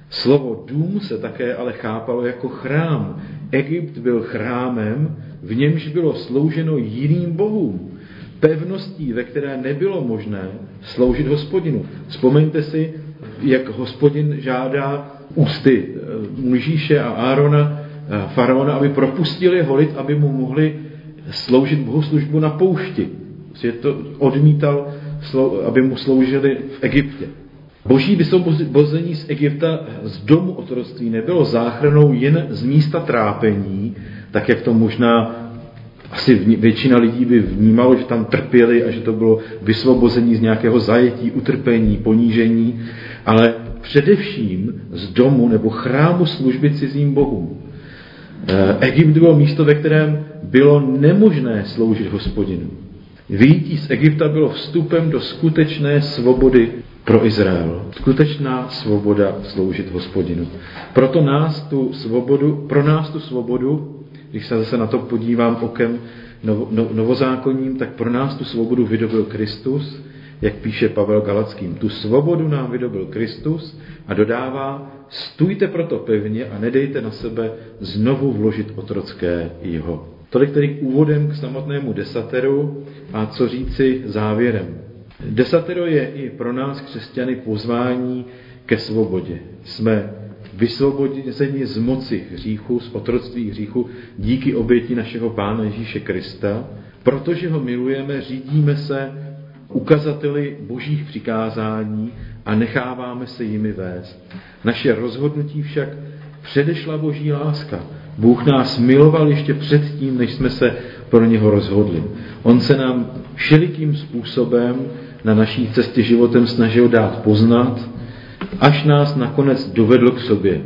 Slovo 0.09 0.63
dům 0.67 0.99
se 0.99 1.17
také 1.17 1.55
ale 1.55 1.73
chápalo 1.73 2.25
jako 2.25 2.47
chrám. 2.49 3.21
Egypt 3.51 3.97
byl 3.97 4.21
chrámem, 4.21 5.15
v 5.43 5.55
němž 5.55 5.87
bylo 5.87 6.15
slouženo 6.15 6.77
jiným 6.77 7.31
bohům 7.31 7.96
pevností, 8.39 9.13
ve 9.13 9.23
které 9.23 9.57
nebylo 9.57 10.01
možné 10.01 10.49
sloužit 10.81 11.27
hospodinu. 11.27 11.85
Vzpomeňte 12.07 12.63
si, 12.63 12.93
jak 13.41 13.69
hospodin 13.69 14.35
žádá 14.39 15.11
ústy 15.35 15.85
eh, 15.87 15.99
Mojžíše 16.41 16.99
a 16.99 17.09
Árona, 17.09 17.79
eh, 17.79 18.21
faraona, 18.33 18.73
aby 18.73 18.89
propustili 18.89 19.61
holit, 19.61 19.97
aby 19.97 20.15
mu 20.15 20.31
mohli 20.31 20.79
sloužit 21.31 21.79
bohoslužbu 21.79 22.39
na 22.39 22.49
poušti. 22.49 23.09
Je 23.63 23.71
to 23.71 23.97
odmítal, 24.17 24.87
aby 25.65 25.81
mu 25.81 25.97
sloužili 25.97 26.57
v 26.79 26.83
Egyptě. 26.83 27.25
Boží 27.85 28.15
vysvobození 28.15 29.15
z 29.15 29.29
Egypta 29.29 29.79
z 30.03 30.17
domu 30.25 30.51
otroctví 30.51 31.09
nebylo 31.09 31.45
záchranou 31.45 32.13
jen 32.13 32.47
z 32.49 32.63
místa 32.63 32.99
trápení, 32.99 33.95
tak 34.31 34.49
jak 34.49 34.61
to 34.61 34.73
možná 34.73 35.35
asi 36.11 36.35
většina 36.35 36.97
lidí 36.97 37.25
by 37.25 37.39
vnímalo, 37.39 37.95
že 37.95 38.03
tam 38.03 38.25
trpěli 38.25 38.83
a 38.83 38.91
že 38.91 39.01
to 39.01 39.13
bylo 39.13 39.39
vysvobození 39.61 40.35
z 40.35 40.41
nějakého 40.41 40.79
zajetí, 40.79 41.31
utrpení, 41.31 41.97
ponížení, 41.97 42.79
ale 43.25 43.53
především 43.81 44.81
z 44.91 45.09
domu 45.09 45.49
nebo 45.49 45.69
chrámu 45.69 46.25
služby 46.25 46.71
cizím 46.71 47.13
bohům. 47.13 47.57
Eh, 48.47 48.77
Egypt 48.79 49.07
bylo 49.07 49.35
místo, 49.35 49.65
ve 49.65 49.75
kterém 49.75 50.25
bylo 50.43 50.79
nemožné 50.99 51.65
sloužit 51.65 52.11
hospodinu. 52.11 52.69
Výjití 53.29 53.77
z 53.77 53.91
Egypta 53.91 54.29
bylo 54.29 54.49
vstupem 54.49 55.09
do 55.09 55.19
skutečné 55.19 56.01
svobody 56.01 56.71
pro 57.03 57.25
Izrael. 57.25 57.85
Skutečná 57.91 58.69
svoboda 58.69 59.35
sloužit 59.43 59.91
hospodinu. 59.91 60.47
Proto 60.93 61.21
nás 61.21 61.61
tu 61.69 61.93
svobodu, 61.93 62.65
pro 62.69 62.83
nás 62.83 63.09
tu 63.09 63.19
svobodu 63.19 63.96
když 64.31 64.45
se 64.45 64.57
zase 64.57 64.77
na 64.77 64.87
to 64.87 64.99
podívám 64.99 65.57
okem 65.61 65.99
novo, 66.43 66.67
no, 66.71 66.89
novozákonním, 66.93 67.77
tak 67.77 67.89
pro 67.89 68.09
nás 68.09 68.35
tu 68.35 68.43
svobodu 68.43 68.85
vydobil 68.85 69.23
Kristus, 69.23 70.01
jak 70.41 70.53
píše 70.53 70.89
Pavel 70.89 71.21
Galackým. 71.21 71.75
Tu 71.75 71.89
svobodu 71.89 72.47
nám 72.47 72.71
vydobil 72.71 73.05
Kristus 73.05 73.79
a 74.07 74.13
dodává, 74.13 74.91
stůjte 75.09 75.67
proto 75.67 75.97
pevně 75.97 76.45
a 76.45 76.59
nedejte 76.59 77.01
na 77.01 77.11
sebe 77.11 77.51
znovu 77.79 78.31
vložit 78.31 78.73
otrocké 78.75 79.51
jeho. 79.61 80.07
Tolik 80.29 80.51
tedy 80.51 80.77
úvodem 80.81 81.27
k 81.27 81.35
samotnému 81.35 81.93
desateru 81.93 82.83
a 83.13 83.25
co 83.25 83.47
říci 83.47 84.01
závěrem. 84.05 84.81
Desatero 85.25 85.85
je 85.85 86.07
i 86.07 86.29
pro 86.29 86.53
nás 86.53 86.81
křesťany 86.81 87.35
pozvání 87.35 88.25
ke 88.65 88.77
svobodě. 88.77 89.39
Jsme 89.63 90.13
vysvobození 90.57 91.65
z 91.65 91.77
moci 91.77 92.23
hříchu, 92.31 92.79
z 92.79 92.89
otroctví 92.93 93.49
hříchu, 93.49 93.89
díky 94.17 94.55
oběti 94.55 94.95
našeho 94.95 95.29
Pána 95.29 95.63
Ježíše 95.63 95.99
Krista. 95.99 96.63
Protože 97.03 97.49
ho 97.49 97.59
milujeme, 97.59 98.21
řídíme 98.21 98.75
se 98.75 99.11
ukazateli 99.69 100.57
božích 100.67 101.03
přikázání 101.05 102.11
a 102.45 102.55
necháváme 102.55 103.27
se 103.27 103.43
jimi 103.43 103.71
vést. 103.71 104.33
Naše 104.63 104.95
rozhodnutí 104.95 105.61
však 105.61 105.89
předešla 106.41 106.97
boží 106.97 107.31
láska. 107.31 107.79
Bůh 108.17 108.45
nás 108.45 108.79
miloval 108.79 109.27
ještě 109.27 109.53
předtím, 109.53 110.17
než 110.17 110.33
jsme 110.33 110.49
se 110.49 110.75
pro 111.09 111.25
něho 111.25 111.49
rozhodli. 111.51 112.03
On 112.43 112.59
se 112.59 112.77
nám 112.77 113.11
všelikým 113.35 113.95
způsobem 113.95 114.75
na 115.23 115.33
naší 115.33 115.67
cestě 115.67 116.03
životem 116.03 116.47
snažil 116.47 116.87
dát 116.89 117.23
poznat, 117.23 117.89
až 118.59 118.83
nás 118.83 119.15
nakonec 119.15 119.69
dovedl 119.71 120.11
k 120.11 120.19
sobě. 120.19 120.61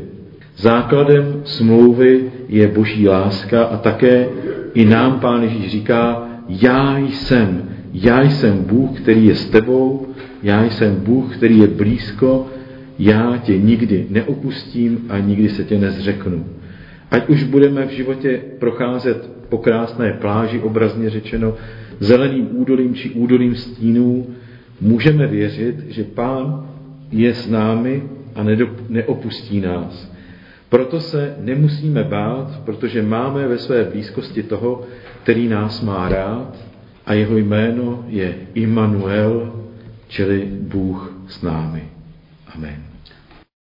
Základem 0.58 1.42
smlouvy 1.44 2.32
je 2.48 2.68
boží 2.68 3.08
láska 3.08 3.64
a 3.64 3.78
také 3.78 4.28
i 4.74 4.86
nám 4.86 5.20
Pán 5.20 5.44
Ježíš 5.44 5.72
říká, 5.72 6.28
já 6.50 6.98
jsem, 6.98 7.70
já 7.94 8.22
jsem 8.22 8.64
Bůh, 8.64 9.00
který 9.00 9.26
je 9.26 9.36
s 9.36 9.50
tebou, 9.50 10.08
já 10.44 10.64
jsem 10.64 10.96
Bůh, 10.96 11.36
který 11.36 11.58
je 11.60 11.68
blízko, 11.68 12.48
já 13.00 13.38
tě 13.38 13.58
nikdy 13.58 14.06
neopustím 14.10 15.06
a 15.10 15.20
nikdy 15.20 15.50
se 15.50 15.64
tě 15.64 15.78
nezřeknu. 15.80 16.46
Ať 17.12 17.30
už 17.30 17.44
budeme 17.44 17.86
v 17.86 17.90
životě 17.90 18.42
procházet 18.60 19.30
po 19.50 19.58
krásné 19.58 20.14
pláži, 20.22 20.60
obrazně 20.60 21.10
řečeno, 21.10 21.54
zeleným 22.00 22.48
údolím 22.52 22.96
či 22.96 23.10
údolím 23.10 23.56
stínů, 23.56 24.28
můžeme 24.82 25.28
věřit, 25.28 25.76
že 25.90 26.04
Pán 26.04 26.71
je 27.12 27.34
s 27.34 27.50
námi 27.50 28.04
a 28.36 28.43
neopustí 28.89 29.60
nás. 29.60 30.12
Proto 30.69 31.00
se 31.00 31.36
nemusíme 31.39 32.04
bát, 32.04 32.62
protože 32.65 33.02
máme 33.02 33.47
ve 33.47 33.58
své 33.58 33.84
blízkosti 33.84 34.43
toho, 34.43 34.82
který 35.24 35.47
nás 35.47 35.82
má 35.82 36.10
rád 36.10 36.58
a 37.06 37.13
jeho 37.13 37.38
jméno 37.38 38.06
je 38.08 38.36
Immanuel, 38.54 39.54
čili 40.08 40.50
Bůh 40.62 41.13
s 41.28 41.41
námi. 41.41 41.84
Amen. 42.56 42.90